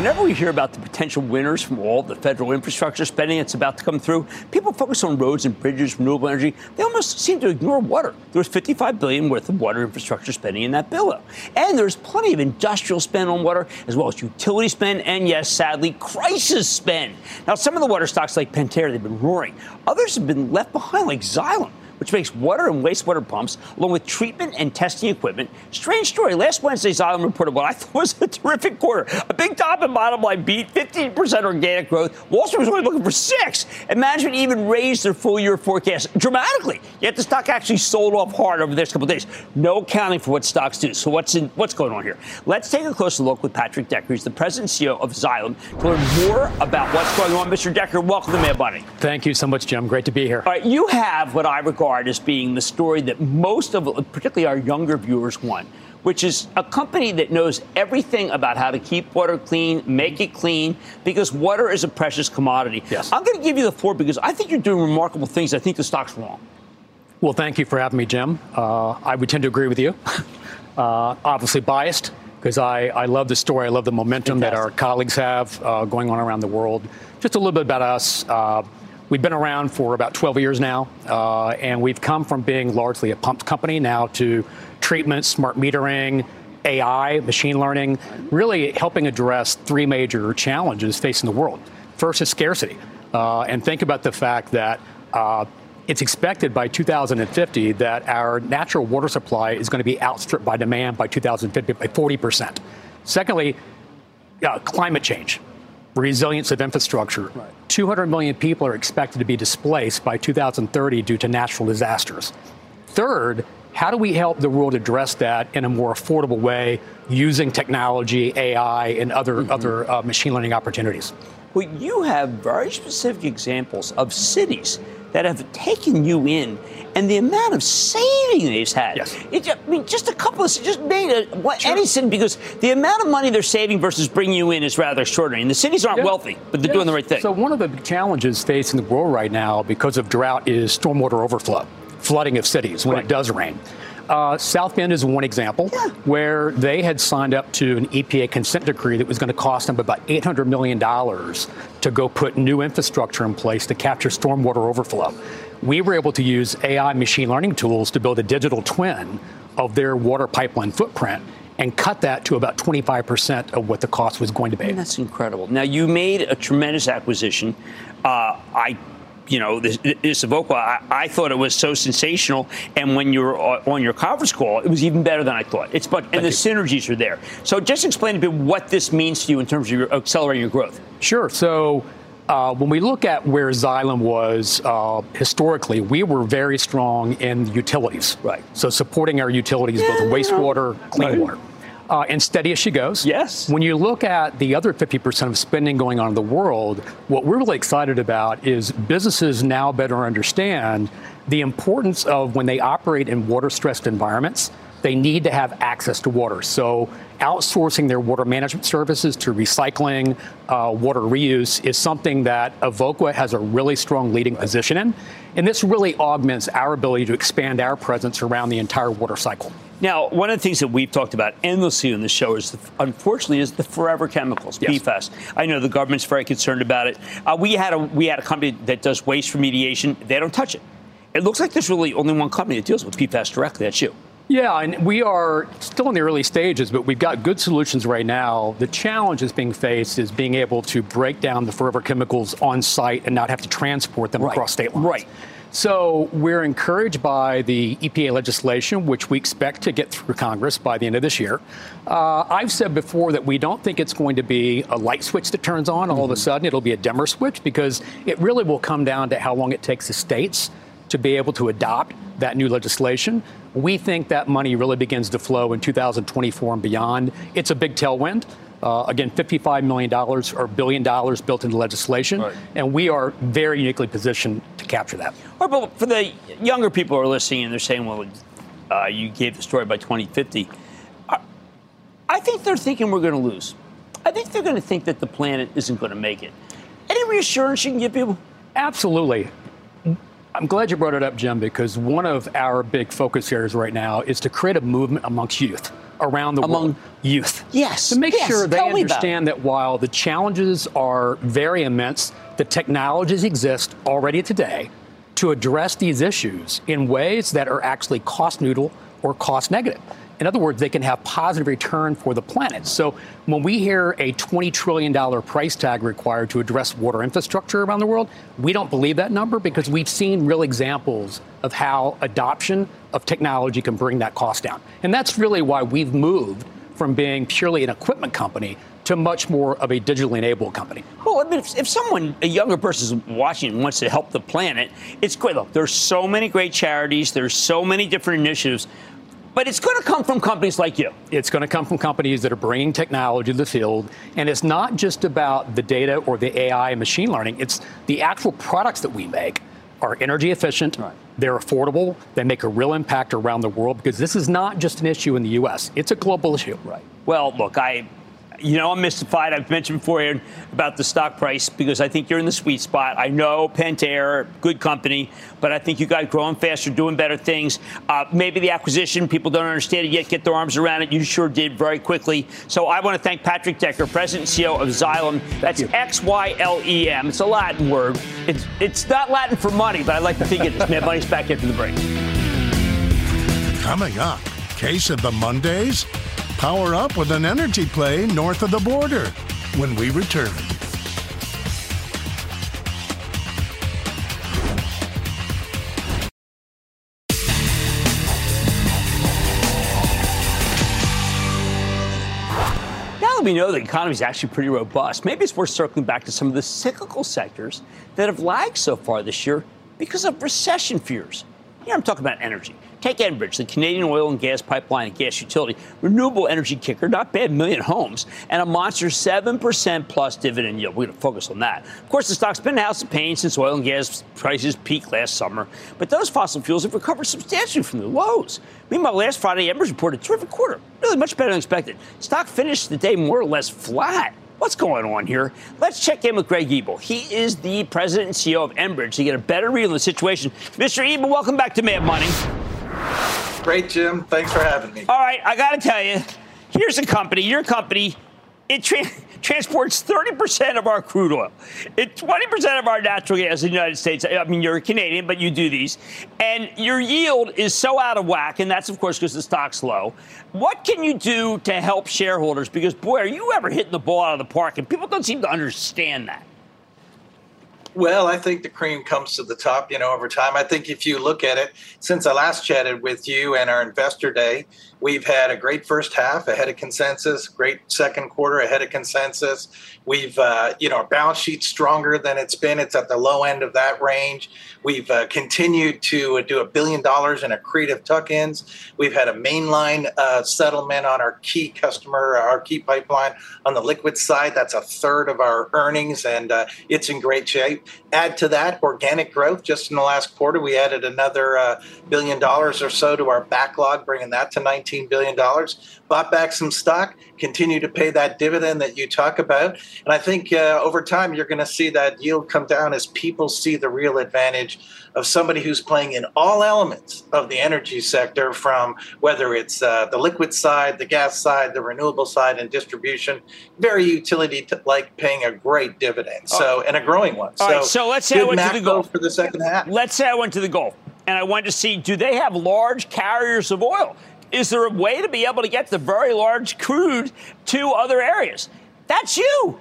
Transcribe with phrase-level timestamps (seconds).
[0.06, 3.80] Whenever we hear about the potential winners from all the federal infrastructure spending that's about
[3.80, 6.54] to come through, people focus on roads and bridges, renewable energy.
[6.76, 8.14] They almost seem to ignore water.
[8.32, 11.20] There was 55 billion worth of water infrastructure spending in that bill,
[11.56, 15.50] and there's plenty of industrial spend on water, as well as utility spend, and yes,
[15.50, 17.16] sadly, crisis spend.
[17.48, 19.56] Now, some of the water stocks like Pentair, they've been roaring.
[19.88, 24.06] Others have been left behind, like Xylem which makes water and wastewater pumps, along with
[24.06, 25.50] treatment and testing equipment.
[25.72, 26.36] Strange story.
[26.36, 29.08] Last Wednesday's Xylem reported what I thought was a terrific quarter.
[29.30, 32.30] A big top and bottom line beat, 15% organic growth.
[32.32, 33.66] Wall Street was only looking for six.
[33.90, 36.82] And management even raised their full year forecast dramatically.
[37.00, 39.28] Yet the stock actually sold off hard over the next couple days.
[39.56, 40.94] No accounting for what stocks do.
[40.94, 42.18] So what's in, what's going on here?
[42.46, 44.08] Let's take a closer look with Patrick Decker.
[44.08, 47.50] who's the president and CEO of Xylem to learn more about what's going on.
[47.50, 47.74] Mr.
[47.74, 48.84] Decker, welcome to Mad Money.
[48.98, 49.88] Thank you so much, Jim.
[49.88, 50.40] Great to be here.
[50.46, 53.84] All right, you have what I regard regard as being the story that most of,
[54.12, 55.68] particularly our younger viewers, want,
[56.02, 60.34] which is a company that knows everything about how to keep water clean, make it
[60.34, 62.84] clean, because water is a precious commodity.
[62.90, 63.12] Yes.
[63.12, 65.54] I'm going to give you the floor because I think you're doing remarkable things.
[65.54, 66.40] I think the stock's wrong.
[67.22, 68.40] Well, thank you for having me, Jim.
[68.56, 69.94] Uh, I would tend to agree with you.
[70.78, 73.68] uh, obviously biased because I, I love the story.
[73.68, 74.54] I love the momentum Fantastic.
[74.54, 76.82] that our colleagues have uh, going on around the world.
[77.20, 78.28] Just a little bit about us.
[79.16, 83.12] We've been around for about 12 years now, uh, and we've come from being largely
[83.12, 84.44] a pump company now to
[84.82, 86.26] treatment, smart metering,
[86.66, 87.98] AI, machine learning,
[88.30, 91.62] really helping address three major challenges facing the world.
[91.96, 92.76] First is scarcity.
[93.14, 94.82] Uh, and think about the fact that
[95.14, 95.46] uh,
[95.88, 100.58] it's expected by 2050 that our natural water supply is going to be outstripped by
[100.58, 102.58] demand by 2050 by 40%.
[103.06, 103.56] Secondly,
[104.44, 105.40] uh, climate change
[105.96, 107.30] resilience of infrastructure.
[107.30, 107.52] Right.
[107.70, 112.34] 200 million people are expected to be displaced by 2030 due to natural disasters.
[112.88, 116.80] Third, how do we help the world address that in a more affordable way
[117.10, 119.52] using technology, AI, and other, mm-hmm.
[119.52, 121.14] other uh, machine learning opportunities?
[121.54, 124.80] Well, you have very specific examples of cities
[125.16, 126.60] that have taken you in
[126.94, 128.98] and the amount of saving they've had.
[128.98, 129.18] Yes.
[129.32, 131.72] It, I mean, just a couple of just made a, what, sure.
[131.72, 135.04] any city because the amount of money they're saving versus bringing you in is rather
[135.04, 135.42] extraordinary.
[135.42, 136.04] And the cities aren't yeah.
[136.04, 137.22] wealthy, but they're doing the right thing.
[137.22, 141.24] So one of the challenges facing the world right now because of drought is stormwater
[141.24, 141.66] overflow,
[142.00, 143.06] flooding of cities when right.
[143.06, 143.58] it does rain.
[144.10, 145.90] Uh, South Bend is one example yeah.
[146.06, 149.68] where they had signed up to an EPA consent decree that was going to cost
[149.68, 155.14] them about $800 million to go put new infrastructure in place to capture stormwater overflow.
[155.64, 159.20] We were able to use AI machine learning tools to build a digital twin
[159.58, 161.24] of their water pipeline footprint
[161.58, 164.72] and cut that to about 25% of what the cost was going to be.
[164.74, 165.48] that's incredible.
[165.48, 167.56] Now, you made a tremendous acquisition.
[168.04, 168.78] Uh, I
[169.28, 172.48] you know, this, this Evoqua, I, I, thought it was so sensational.
[172.76, 175.70] And when you were on your conference call, it was even better than I thought.
[175.74, 176.34] It's but and the you.
[176.34, 177.20] synergies are there.
[177.44, 180.42] So just explain a bit what this means to you in terms of your accelerating
[180.42, 180.80] your growth.
[181.00, 181.30] Sure.
[181.30, 181.84] So.
[182.28, 187.46] Uh, when we look at where Xylem was uh, historically, we were very strong in
[187.54, 188.18] utilities.
[188.24, 188.44] Right.
[188.54, 191.20] So supporting our utilities, yeah, both wastewater, clean right.
[191.20, 191.38] water.
[191.90, 193.06] Uh, and steady as she goes.
[193.06, 193.50] Yes.
[193.50, 197.26] When you look at the other 50% of spending going on in the world, what
[197.26, 200.90] we're really excited about is businesses now better understand
[201.28, 206.00] the importance of when they operate in water stressed environments, they need to have access
[206.02, 206.44] to water.
[206.44, 206.88] So,
[207.20, 210.16] outsourcing their water management services to recycling,
[210.48, 214.94] uh, water reuse is something that Evoqua has a really strong leading position in.
[215.36, 219.52] And this really augments our ability to expand our presence around the entire water cycle.
[219.82, 222.60] Now, one of the things that we've talked about endlessly on the show is, the,
[222.80, 224.72] unfortunately, is the forever chemicals, yes.
[224.72, 225.10] PFAS.
[225.36, 226.98] I know the government's very concerned about it.
[227.26, 229.98] Uh, we had a we had a company that does waste remediation.
[230.08, 230.62] They don't touch it.
[231.14, 233.66] It looks like there's really only one company that deals with PFAS directly.
[233.66, 233.94] That's you.
[234.28, 238.06] Yeah, and we are still in the early stages, but we've got good solutions right
[238.06, 238.56] now.
[238.58, 242.64] The challenge that's being faced is being able to break down the forever chemicals on
[242.64, 244.32] site and not have to transport them right.
[244.32, 244.86] across state lines.
[244.86, 245.08] Right.
[245.52, 250.78] So we're encouraged by the EPA legislation, which we expect to get through Congress by
[250.78, 251.40] the end of this year.
[251.88, 255.32] Uh, I've said before that we don't think it's going to be a light switch
[255.32, 256.04] that turns on all mm-hmm.
[256.06, 256.20] of a mm-hmm.
[256.20, 256.46] sudden.
[256.46, 259.62] It'll be a dimmer switch because it really will come down to how long it
[259.62, 260.50] takes the states
[260.90, 263.24] to be able to adopt that new legislation.
[263.54, 267.12] We think that money really begins to flow in 2024 and beyond.
[267.34, 268.26] It's a big tailwind.
[268.64, 272.36] Uh, again, $55 million or billion dollars built into legislation, right.
[272.56, 275.14] and we are very uniquely positioned to capture that.
[275.40, 278.06] Right, but for the younger people who are listening and they're saying, well,
[278.72, 280.50] uh, you gave the story by 2050,
[281.10, 281.18] uh,
[282.10, 283.54] I think they're thinking we're going to lose.
[284.04, 286.32] I think they're going to think that the planet isn't going to make it.
[286.90, 288.18] Any reassurance you can give people?
[288.56, 289.30] Absolutely.
[290.36, 293.74] I'm glad you brought it up, Jim, because one of our big focus areas right
[293.74, 295.72] now is to create a movement amongst youth
[296.02, 296.52] around the world.
[296.52, 296.76] Among world.
[297.04, 297.46] Youth.
[297.54, 297.88] Yes.
[297.90, 298.28] To make yes.
[298.28, 304.70] sure they understand that while the challenges are very immense, the technologies exist already today
[305.16, 309.80] to address these issues in ways that are actually cost neutral or cost negative.
[310.20, 312.66] In other words, they can have positive return for the planet.
[312.66, 317.80] So when we hear a $20 trillion price tag required to address water infrastructure around
[317.80, 322.68] the world, we don't believe that number because we've seen real examples of how adoption
[322.94, 324.62] of technology can bring that cost down.
[324.84, 329.58] And that's really why we've moved from being purely an equipment company to much more
[329.58, 330.84] of a digitally enabled company.
[331.04, 334.12] Well, I mean, if, if, someone, a younger person is watching and wants to help
[334.12, 335.36] the planet, it's great.
[335.36, 338.68] Look, there's so many great charities, there's so many different initiatives.
[339.36, 340.92] But it's going to come from companies like you.
[341.12, 343.92] It's going to come from companies that are bringing technology to the field.
[344.16, 348.02] And it's not just about the data or the AI and machine learning, it's the
[348.02, 349.42] actual products that we make
[349.82, 350.96] are energy efficient, right.
[351.18, 354.80] they're affordable, they make a real impact around the world because this is not just
[354.80, 356.58] an issue in the U.S., it's a global issue.
[356.64, 356.82] Right.
[357.06, 357.86] Well, look, I
[358.40, 359.34] you know, I'm mystified.
[359.34, 360.20] I've mentioned before
[360.52, 362.98] about the stock price because I think you're in the sweet spot.
[362.98, 365.10] I know Pentair, good company,
[365.42, 367.60] but I think you guys growing faster, doing better things.
[367.88, 370.92] Uh, maybe the acquisition, people don't understand it yet, get their arms around it.
[370.92, 372.28] You sure did very quickly.
[372.48, 375.22] So I want to thank Patrick Decker, President and CEO of Xylem.
[375.40, 377.08] That's X Y L E M.
[377.08, 378.00] It's a Latin word.
[378.28, 380.70] It's, it's not Latin for money, but I like to think it is.
[380.70, 381.76] Mad Money's back after the break.
[383.62, 384.20] Coming up,
[384.58, 385.86] case of the Mondays.
[386.38, 389.10] Power up with an energy play north of the border
[389.58, 390.30] when we return.
[403.00, 406.04] Now that we know the economy is actually pretty robust, maybe it's worth circling back
[406.04, 407.62] to some of the cyclical sectors
[407.96, 409.46] that have lagged so far this year
[409.78, 411.24] because of recession fears.
[411.64, 412.56] Here I'm talking about energy.
[412.86, 417.12] Take Enbridge, the Canadian oil and gas pipeline and gas utility, renewable energy kicker, not
[417.12, 420.76] bad, million homes, and a monster 7% plus dividend yield.
[420.76, 421.66] We're going to focus on that.
[421.66, 424.92] Of course, the stock's been in house of pain since oil and gas prices peaked
[424.92, 425.48] last summer,
[425.80, 428.40] but those fossil fuels have recovered substantially from the lows.
[428.70, 431.78] Meanwhile, last Friday, Enbridge reported a terrific quarter, really much better than expected.
[432.02, 434.14] Stock finished the day more or less flat.
[434.38, 435.34] What's going on here?
[435.60, 436.78] Let's check in with Greg Ebel.
[436.78, 439.80] He is the president and CEO of Enbridge to get a better read on the
[439.80, 440.30] situation.
[440.58, 440.88] Mr.
[440.88, 442.45] Ebel, welcome back to Mad Money.
[443.44, 444.04] Great, Jim.
[444.06, 444.86] Thanks for having me.
[444.90, 446.02] All right, I got to tell you,
[446.50, 447.96] here's a company, your company,
[448.50, 448.90] it tra-
[449.22, 451.32] transports 30% of our crude oil,
[451.78, 454.04] it 20% of our natural gas in the United States.
[454.04, 455.78] I mean, you're a Canadian, but you do these.
[456.20, 459.64] And your yield is so out of whack, and that's, of course, because the stock's
[459.64, 459.94] low.
[460.32, 462.50] What can you do to help shareholders?
[462.50, 464.58] Because, boy, are you ever hitting the ball out of the park?
[464.58, 466.26] And people don't seem to understand that.
[467.76, 470.38] Well, I think the cream comes to the top, you know, over time.
[470.38, 473.62] I think if you look at it, since I last chatted with you and our
[473.62, 474.46] investor day,
[474.86, 479.48] we've had a great first half ahead of consensus, great second quarter ahead of consensus.
[479.88, 482.60] We've, uh, you know, our balance sheet stronger than it's been.
[482.60, 484.30] It's at the low end of that range.
[484.64, 488.72] We've uh, continued to do a billion dollars in accretive tuck-ins.
[488.78, 493.62] We've had a mainline uh, settlement on our key customer, our key pipeline on the
[493.62, 494.36] liquid side.
[494.36, 497.68] That's a third of our earnings, and uh, it's in great shape.
[497.96, 499.42] Add to that organic growth.
[499.42, 503.24] Just in the last quarter, we added another uh, billion dollars or so to our
[503.24, 505.80] backlog, bringing that to 19 billion dollars.
[505.88, 510.00] Bought back some stock, continue to pay that dividend that you talk about, and I
[510.00, 513.56] think uh, over time you're going to see that yield come down as people see
[513.56, 514.60] the real advantage
[514.96, 519.86] of somebody who's playing in all elements of the energy sector, from whether it's uh,
[519.88, 523.22] the liquid side, the gas side, the renewable side, and distribution.
[523.60, 526.30] Very utility like paying a great dividend.
[526.30, 527.34] So and a growing one.
[527.40, 529.68] All so, right, so let's say I went to the Gulf for the second half.
[529.68, 530.76] Let's say I went to the Gulf
[531.08, 533.96] and I wanted to see do they have large carriers of oil?
[534.32, 537.12] Is there a way to be able to get the very large crude
[537.48, 538.50] to other areas?
[538.88, 539.60] That's you.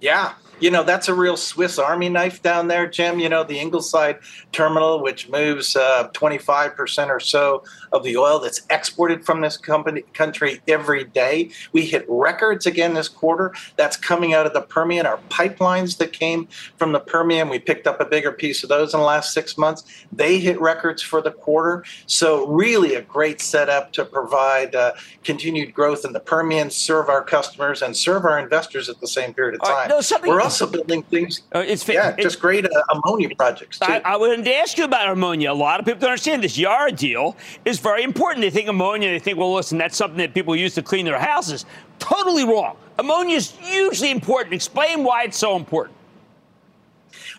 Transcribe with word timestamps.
Yeah, 0.00 0.34
you 0.62 0.70
know, 0.70 0.84
that's 0.84 1.08
a 1.08 1.14
real 1.14 1.36
Swiss 1.36 1.78
Army 1.78 2.08
knife 2.08 2.40
down 2.40 2.68
there, 2.68 2.86
Jim. 2.86 3.18
You 3.18 3.28
know, 3.28 3.42
the 3.42 3.58
Ingleside 3.58 4.18
terminal, 4.52 5.02
which 5.02 5.28
moves 5.28 5.74
uh, 5.74 6.08
25% 6.12 7.08
or 7.08 7.18
so 7.18 7.64
of 7.92 8.02
the 8.02 8.16
oil 8.16 8.38
that's 8.38 8.62
exported 8.70 9.24
from 9.24 9.40
this 9.40 9.56
company, 9.56 10.02
country 10.14 10.60
every 10.68 11.04
day. 11.04 11.50
We 11.72 11.86
hit 11.86 12.04
records 12.08 12.66
again 12.66 12.94
this 12.94 13.08
quarter. 13.08 13.54
That's 13.76 13.96
coming 13.96 14.34
out 14.34 14.46
of 14.46 14.52
the 14.52 14.62
Permian. 14.62 15.06
Our 15.06 15.18
pipelines 15.28 15.98
that 15.98 16.12
came 16.12 16.48
from 16.76 16.92
the 16.92 17.00
Permian, 17.00 17.48
we 17.48 17.58
picked 17.58 17.86
up 17.86 18.00
a 18.00 18.04
bigger 18.04 18.32
piece 18.32 18.62
of 18.62 18.68
those 18.68 18.94
in 18.94 19.00
the 19.00 19.06
last 19.06 19.32
six 19.32 19.58
months. 19.58 19.84
They 20.12 20.38
hit 20.38 20.60
records 20.60 21.02
for 21.02 21.20
the 21.20 21.30
quarter. 21.30 21.84
So, 22.06 22.46
really 22.48 22.94
a 22.94 23.02
great 23.02 23.40
setup 23.40 23.92
to 23.92 24.04
provide 24.04 24.74
uh, 24.74 24.92
continued 25.24 25.74
growth 25.74 26.04
in 26.04 26.12
the 26.12 26.20
Permian, 26.20 26.70
serve 26.70 27.08
our 27.08 27.22
customers, 27.22 27.82
and 27.82 27.96
serve 27.96 28.24
our 28.24 28.38
investors 28.38 28.88
at 28.88 29.00
the 29.00 29.06
same 29.06 29.34
period 29.34 29.54
of 29.54 29.62
time. 29.62 29.90
Right, 29.90 30.10
no, 30.10 30.28
We're 30.28 30.40
also 30.40 30.66
building 30.66 31.02
things. 31.04 31.42
Uh, 31.54 31.64
it's 31.66 31.86
yeah, 31.88 32.16
just 32.16 32.40
great 32.40 32.64
uh, 32.64 32.82
ammonia 32.90 33.34
projects 33.36 33.78
too. 33.78 33.92
I, 33.92 34.00
I 34.04 34.16
wanted 34.16 34.44
to 34.44 34.54
ask 34.54 34.78
you 34.78 34.84
about 34.84 35.08
ammonia. 35.08 35.52
A 35.52 35.54
lot 35.54 35.80
of 35.80 35.86
people 35.86 36.00
don't 36.00 36.10
understand 36.10 36.42
this 36.42 36.58
Yara 36.58 36.92
deal 36.92 37.36
is 37.64 37.78
very 37.82 38.02
important. 38.02 38.42
They 38.42 38.50
think 38.50 38.68
ammonia. 38.68 39.10
They 39.10 39.18
think, 39.18 39.38
well, 39.38 39.54
listen, 39.54 39.78
that's 39.78 39.96
something 39.96 40.18
that 40.18 40.34
people 40.34 40.56
use 40.56 40.74
to 40.74 40.82
clean 40.82 41.04
their 41.04 41.18
houses. 41.18 41.66
Totally 41.98 42.44
wrong. 42.44 42.76
Ammonia 42.98 43.36
is 43.36 43.50
hugely 43.50 44.10
important. 44.10 44.54
Explain 44.54 45.04
why 45.04 45.24
it's 45.24 45.36
so 45.36 45.56
important. 45.56 45.96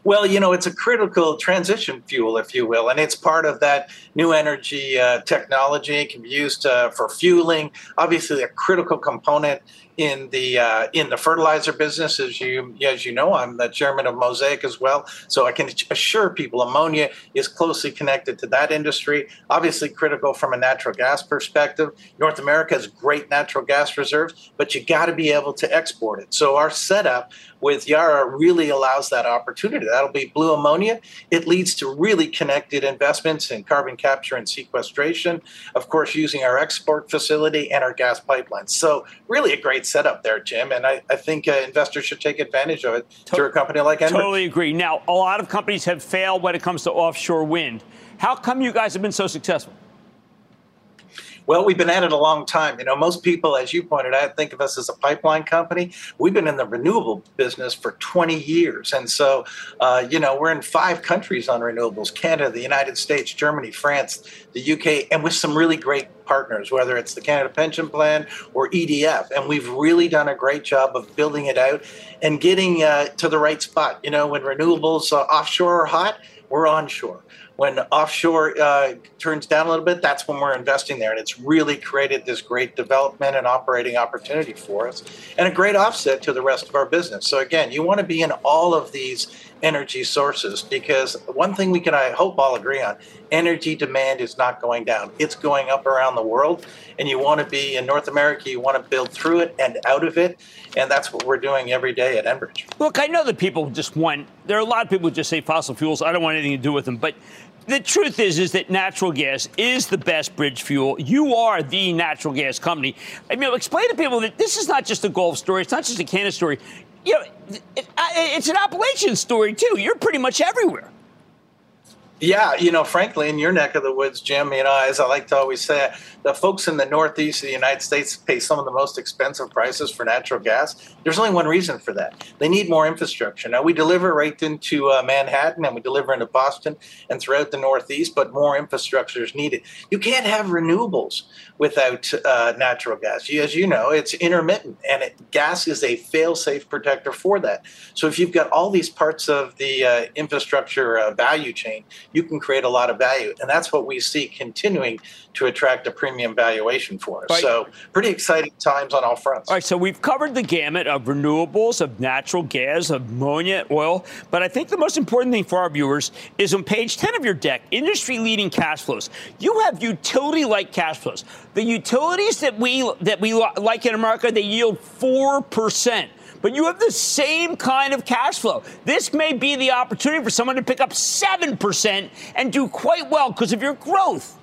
Well, 0.06 0.26
you 0.26 0.42
know, 0.42 0.52
it's 0.52 0.66
a 0.66 0.76
critical 0.76 1.38
transition 1.38 2.04
fuel, 2.08 2.38
if 2.38 2.54
you 2.54 2.68
will, 2.68 2.90
and 2.90 3.00
it's 3.00 3.16
part 3.16 3.46
of 3.46 3.62
that 3.62 3.90
new 4.16 4.34
energy 4.34 5.00
uh, 5.00 5.22
technology. 5.22 5.96
It 5.96 6.10
can 6.10 6.22
be 6.22 6.30
used 6.30 6.66
uh, 6.66 6.90
for 6.90 7.08
fueling. 7.08 7.72
Obviously, 7.98 8.44
a 8.44 8.50
critical 8.50 8.98
component 8.98 9.62
in 9.96 10.30
the 10.32 10.58
uh, 10.58 10.88
in 10.94 11.10
the 11.10 11.18
fertilizer 11.18 11.72
business, 11.72 12.20
as 12.20 12.42
you 12.42 12.76
as 12.86 13.06
you 13.06 13.14
know, 13.14 13.34
I'm 13.34 13.58
the 13.58 13.68
chairman 13.68 14.08
of 14.08 14.16
Mosaic 14.16 14.64
as 14.64 14.82
well. 14.82 15.06
So 15.28 15.46
I 15.46 15.52
can 15.52 15.70
assure 15.92 16.30
people 16.32 16.62
ammonia 16.62 17.10
is 17.34 17.48
closely 17.48 17.92
connected 17.92 18.40
to 18.40 18.48
that 18.48 18.72
industry. 18.72 19.30
Obviously, 19.50 19.90
critical 19.90 20.34
from 20.34 20.52
a 20.52 20.58
natural 20.58 20.94
gas 20.96 21.24
perspective. 21.24 21.92
North 22.20 22.40
America 22.40 22.74
has 22.74 22.88
great 22.88 23.30
natural 23.30 23.64
gas 23.64 23.98
reserves, 23.98 24.52
but 24.58 24.74
you 24.76 24.84
got 24.84 25.06
to 25.06 25.14
be 25.14 25.32
able 25.32 25.54
to 25.54 25.74
export 25.74 26.20
it. 26.20 26.34
So 26.34 26.58
our 26.58 26.72
setup 26.72 27.32
with 27.64 27.88
Yara 27.88 28.30
really 28.30 28.70
allows 28.70 29.10
that 29.10 29.26
opportunity. 29.26 29.88
That'll 29.90 30.12
be 30.12 30.26
blue 30.26 30.54
ammonia. 30.54 31.00
It 31.32 31.48
leads 31.48 31.74
to 31.76 31.92
really 31.92 32.28
connected 32.28 32.84
investments 32.84 33.50
in 33.50 33.64
carbon 33.64 33.96
capture 33.96 34.36
and 34.36 34.48
sequestration. 34.48 35.42
Of 35.74 35.90
course, 35.90 36.14
using 36.14 36.44
our 36.44 36.58
export 36.58 37.10
facility 37.10 37.72
and 37.72 37.84
our 37.84 37.94
gas 37.94 38.20
pipelines. 38.20 38.70
So 38.72 39.06
really 39.28 39.54
a 39.54 39.62
great 39.62 39.86
setup 39.86 40.24
there, 40.24 40.40
Jim, 40.40 40.72
and 40.72 40.86
I, 40.86 41.02
I 41.10 41.16
think 41.16 41.48
uh, 41.48 41.54
investors 41.66 42.06
should 42.06 42.22
take 42.22 42.40
advantage 42.40 42.84
of 42.84 42.96
it 42.96 43.10
to- 43.26 43.36
through 43.36 43.46
a 43.48 43.52
company 43.52 43.80
like 43.80 44.00
Enbridge. 44.00 44.10
Totally 44.10 44.46
agree. 44.46 44.74
Now, 44.74 45.02
a 45.08 45.14
lot 45.14 45.40
of 45.40 45.48
companies 45.48 45.86
have 45.86 46.04
failed 46.04 46.44
when 46.44 46.56
it 46.56 46.62
comes 46.62 46.84
to 46.84 46.92
offshore 46.92 47.46
wind. 47.46 47.84
How 48.18 48.36
come 48.36 48.62
you 48.62 48.74
guys 48.74 48.94
have 48.94 49.02
been 49.02 49.12
so 49.14 49.28
successful? 49.28 49.74
Well, 51.46 51.66
we've 51.66 51.78
been 51.78 51.90
at 51.90 52.04
it 52.04 52.12
a 52.14 52.18
long 52.18 52.46
time. 52.46 52.80
You 52.80 52.86
know, 52.86 52.96
most 52.96 53.22
people, 53.22 53.58
as 53.58 53.74
you 53.74 53.84
pointed 53.84 54.14
out, 54.14 54.38
think 54.38 54.54
of 54.54 54.62
us 54.62 54.78
as 54.78 54.88
a 54.88 54.94
pipeline 54.94 55.44
company. 55.44 55.92
We've 56.18 56.34
been 56.34 56.48
in 56.48 56.56
the 56.56 56.66
renewable 56.66 57.24
business 57.36 57.74
for 57.74 57.94
20 57.94 58.40
years. 58.40 58.94
And 58.94 59.10
so, 59.10 59.46
uh, 59.82 60.08
you 60.10 60.20
know, 60.20 60.38
we're 60.40 60.52
in 60.52 60.62
five 60.62 61.02
countries 61.02 61.50
on 61.50 61.60
renewables 61.60 62.14
Canada, 62.14 62.50
the 62.50 62.62
United 62.62 62.98
States, 62.98 63.34
Germany, 63.34 63.72
France, 63.72 64.24
the 64.54 64.74
UK, 64.74 65.08
and 65.12 65.22
with 65.22 65.34
some 65.34 65.58
really 65.58 65.76
great 65.76 66.08
partners, 66.26 66.72
whether 66.72 66.96
it's 66.96 67.14
the 67.14 67.22
Canada 67.22 67.50
Pension 67.50 67.90
Plan 67.90 68.26
or 68.54 68.70
EDF. 68.70 69.30
And 69.32 69.50
we've 69.50 69.68
really 69.70 70.08
done 70.08 70.30
a 70.30 70.36
great 70.36 70.64
job 70.64 70.96
of 70.96 71.14
building 71.18 71.48
it 71.48 71.58
out 71.58 71.84
and 72.22 72.40
getting 72.40 72.84
uh, 72.84 73.08
to 73.18 73.28
the 73.28 73.38
right 73.38 73.62
spot. 73.62 74.00
You 74.02 74.12
know, 74.12 74.28
when 74.28 74.44
renewables 74.44 75.12
uh, 75.12 75.22
offshore 75.24 75.82
are 75.82 75.86
hot, 75.88 76.20
we're 76.50 76.68
onshore 76.68 77.24
when 77.56 77.80
offshore 77.92 78.60
uh, 78.60 78.96
turns 79.20 79.46
down 79.46 79.68
a 79.68 79.70
little 79.70 79.86
bit, 79.86 80.02
that's 80.02 80.28
when 80.28 80.40
we're 80.40 80.56
investing 80.56 81.00
there. 81.00 81.12
And 81.12 81.20
it's 81.20 81.40
really 81.40 81.78
created 81.78 82.26
this 82.26 82.42
great 82.42 82.76
development 82.76 83.36
and 83.36 83.46
operating 83.46 83.96
opportunity 83.96 84.54
for 84.54 84.88
us 84.88 85.04
and 85.38 85.48
a 85.48 85.52
great 85.52 85.76
offset 85.76 86.22
to 86.24 86.34
the 86.34 86.42
rest 86.42 86.68
of 86.68 86.76
our 86.76 86.86
business. 86.86 87.28
So, 87.28 87.40
again, 87.40 87.72
you 87.72 87.84
want 87.84 88.00
to 88.00 88.06
be 88.06 88.22
in 88.22 88.32
all 88.44 88.74
of 88.74 88.92
these 88.92 89.28
energy 89.64 90.04
sources 90.04 90.62
because 90.62 91.16
one 91.28 91.56
thing 91.56 91.72
we 91.72 91.80
can, 91.80 91.94
I 91.94 92.12
hope, 92.12 92.38
all 92.38 92.56
agree 92.56 92.82
on 92.82 92.98
energy 93.32 93.76
demand 93.76 94.20
is 94.20 94.38
not 94.38 94.62
going 94.62 94.84
down. 94.84 95.10
It's 95.18 95.36
going 95.36 95.70
up 95.70 95.86
around 95.88 96.16
the 96.16 96.22
world. 96.22 96.66
And 97.00 97.08
you 97.08 97.18
want 97.18 97.40
to 97.40 97.46
be 97.48 97.78
in 97.78 97.88
North 97.88 98.08
America, 98.08 98.50
you 98.50 98.60
want 98.60 98.82
to 98.82 98.88
build 98.88 99.10
through 99.10 99.40
it 99.40 99.56
and 99.58 99.80
out 99.88 100.04
of 100.04 100.18
it. 100.18 100.40
And 100.78 100.92
that's 100.92 101.12
what 101.12 101.26
we're 101.26 101.38
doing 101.38 101.72
every 101.72 101.94
day 101.94 102.18
at 102.20 102.26
Enbridge. 102.26 102.66
Look, 102.78 103.00
I 103.00 103.08
know 103.08 103.24
that 103.24 103.38
people 103.38 103.70
just 103.72 103.96
want, 103.96 104.28
there 104.46 104.58
are 104.58 104.62
a 104.62 104.66
lot 104.66 104.84
of 104.84 104.92
people 104.92 105.10
who 105.10 105.16
just 105.16 105.30
say 105.30 105.42
fossil 105.42 105.74
fuels. 105.74 106.02
I 106.02 106.12
don't 106.12 106.22
want 106.22 106.38
anything 106.38 106.58
to 106.58 106.62
do 106.62 106.74
with 106.74 106.86
them. 106.86 106.98
But 106.98 107.16
the 107.68 107.80
truth 107.80 108.20
is, 108.20 108.40
is 108.40 108.52
that 108.54 108.70
natural 108.70 109.12
gas 109.12 109.48
is 109.58 109.88
the 109.88 109.98
best 109.98 110.36
bridge 110.36 110.62
fuel. 110.64 111.00
You 111.00 111.36
are 111.36 111.64
the 111.64 111.94
natural 111.94 112.34
gas 112.34 112.60
company. 112.60 112.96
I 113.30 113.36
mean, 113.36 113.54
explain 113.54 113.90
to 113.90 113.96
people 113.96 114.20
that 114.22 114.38
this 114.38 114.58
is 114.58 114.68
not 114.68 114.86
just 114.86 115.06
a 115.06 115.10
Gulf 115.10 115.38
story. 115.38 115.62
It's 115.62 115.72
not 115.72 115.84
just 115.84 116.00
a 116.00 116.04
Canada 116.04 116.32
story. 116.32 116.60
You 117.06 117.14
know, 117.14 117.26
it, 117.76 117.88
it's 117.98 118.50
an 118.50 118.56
Appalachian 118.56 119.16
story 119.16 119.54
too. 119.54 119.78
You're 119.78 119.96
pretty 119.96 120.20
much 120.20 120.42
everywhere. 120.42 120.90
Yeah, 122.20 122.56
you 122.56 122.72
know, 122.72 122.86
frankly, 122.86 123.28
in 123.28 123.38
your 123.38 123.52
neck 123.52 123.76
of 123.76 123.84
the 123.84 123.92
woods, 123.92 124.22
Jim, 124.22 124.54
you 124.54 124.64
know, 124.64 124.86
as 124.88 125.02
I 125.02 125.08
like 125.08 125.28
to 125.28 125.36
always 125.36 125.60
say, 125.60 125.94
the 126.24 126.34
folks 126.34 126.68
in 126.68 126.78
the 126.78 126.86
Northeast 126.86 127.44
of 127.44 127.48
the 127.48 127.54
United 127.54 127.82
States 127.82 128.16
pay 128.16 128.40
some 128.40 128.60
of 128.60 128.66
the 128.66 128.72
most 128.72 128.98
expensive 128.98 129.50
prices 129.50 129.92
for 129.92 130.06
natural 130.06 130.40
gas. 130.40 130.96
There's 131.04 131.20
only 131.20 131.32
one 131.32 131.48
reason 131.48 131.80
for 131.80 131.94
that. 131.94 132.26
They 132.40 132.48
need 132.48 132.70
more 132.70 132.88
infrastructure. 132.88 133.50
Now, 133.50 133.62
we 133.62 133.74
deliver 133.74 134.14
right 134.14 134.42
into 134.42 134.90
uh, 134.90 135.04
Manhattan 135.04 135.66
and 135.66 135.76
we 135.76 135.82
deliver 135.82 136.14
into 136.14 136.26
Boston 136.26 136.78
and 137.10 137.20
throughout 137.20 137.52
the 137.52 137.58
Northeast, 137.58 138.16
but 138.16 138.34
more 138.34 138.58
infrastructure 138.58 139.24
is 139.24 139.36
needed. 139.36 139.62
You 139.92 140.00
can't 140.00 140.26
have 140.26 140.46
renewables 140.48 141.24
without 141.58 142.12
uh, 142.26 142.54
natural 142.58 142.98
gas. 142.98 143.30
As 143.30 143.54
you 143.54 143.68
know, 143.68 143.90
it's 143.90 144.14
intermittent, 144.14 144.78
and 144.90 145.04
it, 145.04 145.32
gas 145.32 145.68
is 145.68 145.84
a 145.84 145.98
fail-safe 145.98 146.70
protector 146.70 147.12
for 147.12 147.40
that. 147.40 147.66
So 147.94 148.08
if 148.08 148.18
you've 148.18 148.32
got 148.32 148.50
all 148.50 148.70
these 148.70 148.90
parts 148.90 149.28
of 149.28 149.58
the 149.58 149.84
uh, 149.84 150.06
infrastructure 150.16 150.98
uh, 150.98 151.12
value 151.14 151.54
chain, 151.54 151.84
you 152.14 152.24
can 152.24 152.40
create 152.40 152.64
a 152.64 152.70
lot 152.70 152.90
of 152.90 152.98
value, 152.98 153.34
and 153.42 153.50
that's 153.50 153.74
what 153.74 153.86
we 153.86 154.00
see 154.00 154.28
continuing 154.28 155.00
to 155.34 155.46
attract 155.46 155.86
a 155.88 155.92
premium 155.92 156.13
valuation 156.36 156.98
for 156.98 157.24
us. 157.24 157.30
Right. 157.30 157.42
So 157.42 157.68
pretty 157.92 158.10
exciting 158.10 158.52
times 158.60 158.94
on 158.94 159.04
all 159.04 159.16
fronts. 159.16 159.50
All 159.50 159.56
right, 159.56 159.64
so 159.64 159.78
we've 159.78 160.02
covered 160.02 160.36
the 160.36 160.42
gamut 160.42 160.88
of 160.88 161.04
renewables, 161.06 161.82
of 161.82 162.00
natural 162.00 162.44
gas, 162.44 162.90
of 162.90 163.10
ammonia, 163.10 163.66
oil, 163.72 164.06
but 164.32 164.44
I 164.44 164.48
think 164.48 164.70
the 164.70 164.78
most 164.78 164.98
important 164.98 165.34
thing 165.34 165.44
for 165.44 165.60
our 165.60 165.70
viewers 165.70 166.12
is 166.38 166.54
on 166.54 166.64
page 166.64 166.98
10 166.98 167.16
of 167.16 167.26
your 167.26 167.34
deck, 167.34 167.62
industry-leading 167.72 168.50
cash 168.50 168.82
flows. 168.82 169.10
You 169.40 169.60
have 169.62 169.82
utility-like 169.82 170.72
cash 170.72 170.98
flows. 170.98 171.26
The 171.54 171.64
utilities 171.64 172.40
that 172.40 172.58
we 172.58 172.90
that 173.02 173.20
we 173.22 173.34
like 173.34 173.86
in 173.86 173.94
America, 173.94 174.32
they 174.32 174.42
yield 174.42 174.80
4%. 174.80 176.08
but 176.44 176.54
you 176.54 176.66
have 176.66 176.78
the 176.78 176.92
same 176.92 177.56
kind 177.56 177.94
of 177.94 178.06
cash 178.06 178.38
flow. 178.38 178.62
This 178.84 179.14
may 179.14 179.32
be 179.34 179.56
the 179.56 179.72
opportunity 179.72 180.22
for 180.24 180.30
someone 180.30 180.58
to 180.58 180.62
pick 180.62 180.82
up 180.82 180.92
7% 180.92 182.10
and 182.36 182.54
do 182.54 182.68
quite 182.68 183.10
well 183.10 183.32
because 183.32 183.54
of 183.54 183.62
your 183.64 183.76
growth. 183.76 184.38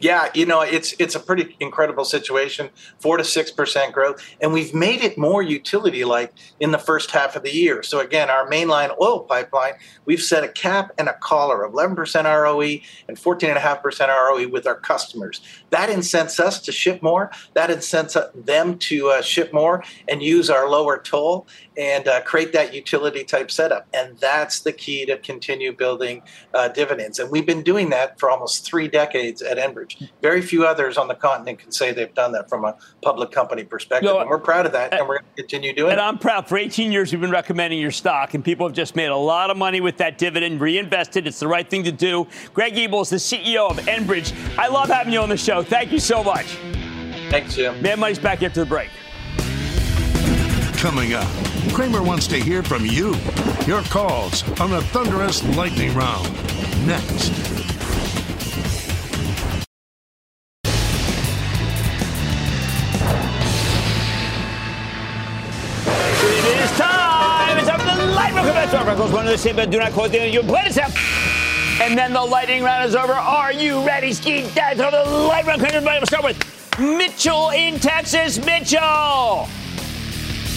Yeah, 0.00 0.30
you 0.34 0.46
know, 0.46 0.62
it's 0.62 0.94
it's 0.98 1.14
a 1.14 1.20
pretty 1.20 1.56
incredible 1.60 2.04
situation. 2.04 2.70
Four 2.98 3.18
to 3.18 3.24
six 3.24 3.50
percent 3.50 3.92
growth, 3.92 4.24
and 4.40 4.52
we've 4.52 4.74
made 4.74 5.02
it 5.02 5.18
more 5.18 5.42
utility-like 5.42 6.32
in 6.58 6.70
the 6.70 6.78
first 6.78 7.10
half 7.10 7.36
of 7.36 7.42
the 7.42 7.54
year. 7.54 7.82
So 7.82 8.00
again, 8.00 8.30
our 8.30 8.48
mainline 8.48 8.94
oil 9.00 9.20
pipeline, 9.20 9.74
we've 10.06 10.22
set 10.22 10.42
a 10.42 10.48
cap 10.48 10.92
and 10.98 11.08
a 11.08 11.14
collar 11.14 11.64
of 11.64 11.72
11% 11.72 12.24
ROE 12.24 12.80
and 13.08 13.16
14.5% 13.16 14.08
ROE 14.08 14.48
with 14.48 14.66
our 14.66 14.74
customers. 14.74 15.40
That 15.70 15.90
incents 15.90 16.40
us 16.40 16.60
to 16.62 16.72
ship 16.72 17.02
more. 17.02 17.30
That 17.54 17.70
incents 17.70 18.16
them 18.34 18.78
to 18.78 19.08
uh, 19.08 19.22
ship 19.22 19.52
more 19.52 19.84
and 20.08 20.22
use 20.22 20.48
our 20.50 20.68
lower 20.68 20.98
toll 20.98 21.46
and 21.76 22.08
uh, 22.08 22.20
create 22.22 22.52
that 22.52 22.74
utility 22.74 23.24
type 23.24 23.50
setup. 23.50 23.86
And 23.94 24.18
that's 24.18 24.60
the 24.60 24.72
key 24.72 25.06
to 25.06 25.16
continue 25.18 25.72
building 25.72 26.22
uh, 26.52 26.68
dividends. 26.68 27.18
And 27.18 27.30
we've 27.30 27.46
been 27.46 27.62
doing 27.62 27.90
that 27.90 28.18
for 28.18 28.30
almost 28.30 28.66
three 28.66 28.88
decades 28.88 29.40
at 29.40 29.56
Enbridge. 29.56 29.89
Very 30.22 30.42
few 30.42 30.66
others 30.66 30.98
on 30.98 31.08
the 31.08 31.14
continent 31.14 31.58
can 31.58 31.72
say 31.72 31.92
they've 31.92 32.14
done 32.14 32.32
that 32.32 32.48
from 32.48 32.64
a 32.64 32.76
public 33.02 33.30
company 33.30 33.64
perspective. 33.64 34.10
No, 34.10 34.20
and 34.20 34.28
we're 34.28 34.38
proud 34.38 34.66
of 34.66 34.72
that, 34.72 34.92
and 34.94 35.06
we're 35.08 35.18
going 35.18 35.30
to 35.36 35.42
continue 35.42 35.72
doing 35.72 35.92
and 35.92 35.98
it. 35.98 36.00
And 36.00 36.08
I'm 36.08 36.18
proud. 36.18 36.48
For 36.48 36.58
18 36.58 36.92
years, 36.92 37.12
we've 37.12 37.20
been 37.20 37.30
recommending 37.30 37.78
your 37.78 37.90
stock, 37.90 38.34
and 38.34 38.44
people 38.44 38.66
have 38.66 38.74
just 38.74 38.96
made 38.96 39.08
a 39.08 39.16
lot 39.16 39.50
of 39.50 39.56
money 39.56 39.80
with 39.80 39.96
that 39.98 40.18
dividend, 40.18 40.60
reinvested. 40.60 41.26
It's 41.26 41.40
the 41.40 41.48
right 41.48 41.68
thing 41.68 41.84
to 41.84 41.92
do. 41.92 42.26
Greg 42.54 42.76
Ebel 42.76 43.02
is 43.02 43.10
the 43.10 43.16
CEO 43.16 43.70
of 43.70 43.78
Enbridge. 43.78 44.34
I 44.58 44.68
love 44.68 44.88
having 44.88 45.12
you 45.12 45.20
on 45.20 45.28
the 45.28 45.36
show. 45.36 45.62
Thank 45.62 45.92
you 45.92 46.00
so 46.00 46.22
much. 46.22 46.46
Thanks, 47.30 47.54
Jim. 47.54 47.80
Mad 47.80 47.98
Money's 47.98 48.18
back 48.18 48.42
after 48.42 48.60
the 48.60 48.66
break. 48.66 48.90
Coming 50.78 51.12
up, 51.12 51.28
Cramer 51.72 52.02
wants 52.02 52.26
to 52.28 52.36
hear 52.36 52.62
from 52.62 52.86
you. 52.86 53.14
Your 53.66 53.82
calls 53.82 54.42
on 54.60 54.70
the 54.70 54.80
Thunderous 54.92 55.44
Lightning 55.56 55.94
Round. 55.94 56.26
Next. 56.86 57.59
Round. 68.72 68.98
Goes 68.98 69.12
one 69.12 69.26
of 69.26 69.32
the 69.32 69.38
same, 69.38 69.56
but 69.56 69.70
do 69.70 69.78
not 69.78 69.92
quote 69.92 70.12
the 70.12 70.20
end. 70.20 70.34
you 70.34 70.42
play 70.42 70.62
this 70.64 70.78
out. 70.78 70.92
And 71.80 71.96
then 71.96 72.12
the 72.12 72.22
lightning 72.22 72.62
round 72.62 72.88
is 72.88 72.94
over. 72.94 73.12
Are 73.12 73.52
you 73.52 73.84
ready, 73.86 74.12
Ski 74.12 74.42
Dad? 74.54 74.76
Throw 74.76 74.90
the 74.90 75.10
lightning 75.10 75.48
round. 75.48 75.64
Everybody, 75.64 75.98
we'll 75.98 76.06
start 76.06 76.24
with 76.24 76.78
Mitchell 76.78 77.50
in 77.50 77.78
Texas. 77.80 78.44
Mitchell. 78.44 79.48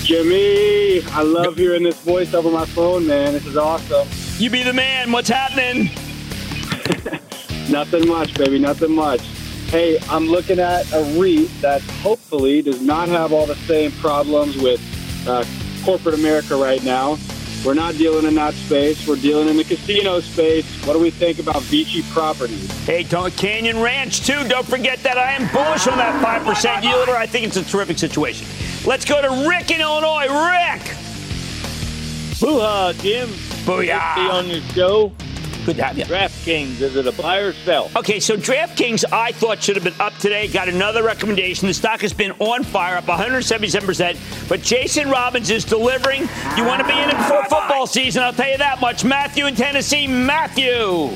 Jimmy, 0.03 1.01
I 1.11 1.21
love 1.21 1.55
hearing 1.55 1.83
this 1.83 1.99
voice 2.01 2.33
over 2.33 2.51
my 2.51 2.65
phone, 2.65 3.07
man. 3.07 3.33
This 3.33 3.45
is 3.45 3.55
awesome. 3.55 4.07
You 4.37 4.49
be 4.49 4.63
the 4.63 4.73
man. 4.73 5.11
What's 5.11 5.29
happening? 5.29 5.85
Nothing 7.69 8.07
much, 8.07 8.33
baby. 8.33 8.59
Nothing 8.59 8.93
much. 8.93 9.21
Hey, 9.67 9.97
I'm 10.09 10.27
looking 10.27 10.59
at 10.59 10.91
a 10.91 11.03
REIT 11.19 11.49
that 11.61 11.81
hopefully 11.81 12.61
does 12.61 12.81
not 12.81 13.07
have 13.07 13.31
all 13.31 13.45
the 13.45 13.55
same 13.55 13.91
problems 13.93 14.57
with 14.57 14.81
uh, 15.25 15.45
corporate 15.85 16.15
America 16.15 16.55
right 16.55 16.83
now. 16.83 17.17
We're 17.65 17.73
not 17.73 17.95
dealing 17.95 18.25
in 18.25 18.35
that 18.35 18.53
space. 18.55 19.07
We're 19.07 19.15
dealing 19.15 19.47
in 19.47 19.55
the 19.55 19.63
casino 19.63 20.19
space. 20.19 20.65
What 20.85 20.93
do 20.93 20.99
we 20.99 21.11
think 21.11 21.39
about 21.39 21.61
Vici 21.63 22.01
Properties? 22.11 22.69
Hey, 22.85 23.03
Don 23.03 23.31
Canyon 23.31 23.79
Ranch, 23.79 24.25
too. 24.25 24.45
Don't 24.49 24.67
forget 24.67 24.99
that 25.03 25.17
I 25.17 25.31
am 25.31 25.49
bullish 25.53 25.87
on 25.87 25.97
that 25.97 26.21
5% 26.21 26.81
yielder. 26.81 27.15
I 27.15 27.25
think 27.25 27.47
it's 27.47 27.55
a 27.55 27.63
terrific 27.63 27.97
situation. 27.97 28.45
Let's 28.85 29.05
go 29.05 29.21
to 29.21 29.47
Rick 29.47 29.71
in 29.71 29.79
Illinois. 29.79 30.27
Rick! 30.27 30.81
Booyah, 32.43 33.01
Jim. 33.01 33.29
Booyah. 33.65 34.15
Good 34.15 34.21
to 34.21 34.27
be 34.27 34.29
on 34.29 34.47
your 34.47 34.61
show. 34.73 35.13
Good 35.65 35.77
to 35.77 35.83
have 35.83 35.97
you. 35.97 36.03
DraftKings, 36.03 36.81
is 36.81 36.97
it 36.97 37.07
a 37.07 37.11
buy 37.13 37.37
or 37.37 37.53
sell? 37.53 37.89
Okay, 37.95 38.19
so 38.19 38.35
DraftKings, 38.35 39.05
I 39.13 39.31
thought 39.31 39.63
should 39.63 39.77
have 39.77 39.83
been 39.85 39.99
up 39.99 40.13
today. 40.17 40.49
Got 40.49 40.67
another 40.67 41.03
recommendation. 41.03 41.69
The 41.69 41.73
stock 41.73 42.01
has 42.01 42.11
been 42.11 42.31
on 42.39 42.63
fire, 42.63 42.97
up 42.97 43.05
177%. 43.05 44.49
But 44.49 44.61
Jason 44.61 45.09
Robins 45.09 45.49
is 45.49 45.63
delivering. 45.63 46.27
You 46.57 46.65
want 46.65 46.81
to 46.81 46.87
be 46.87 46.99
in 46.99 47.09
it 47.09 47.15
before 47.15 47.43
football 47.43 47.87
season, 47.87 48.23
I'll 48.23 48.33
tell 48.33 48.49
you 48.49 48.57
that 48.57 48.81
much. 48.81 49.05
Matthew 49.05 49.45
in 49.45 49.55
Tennessee. 49.55 50.05
Matthew. 50.05 51.15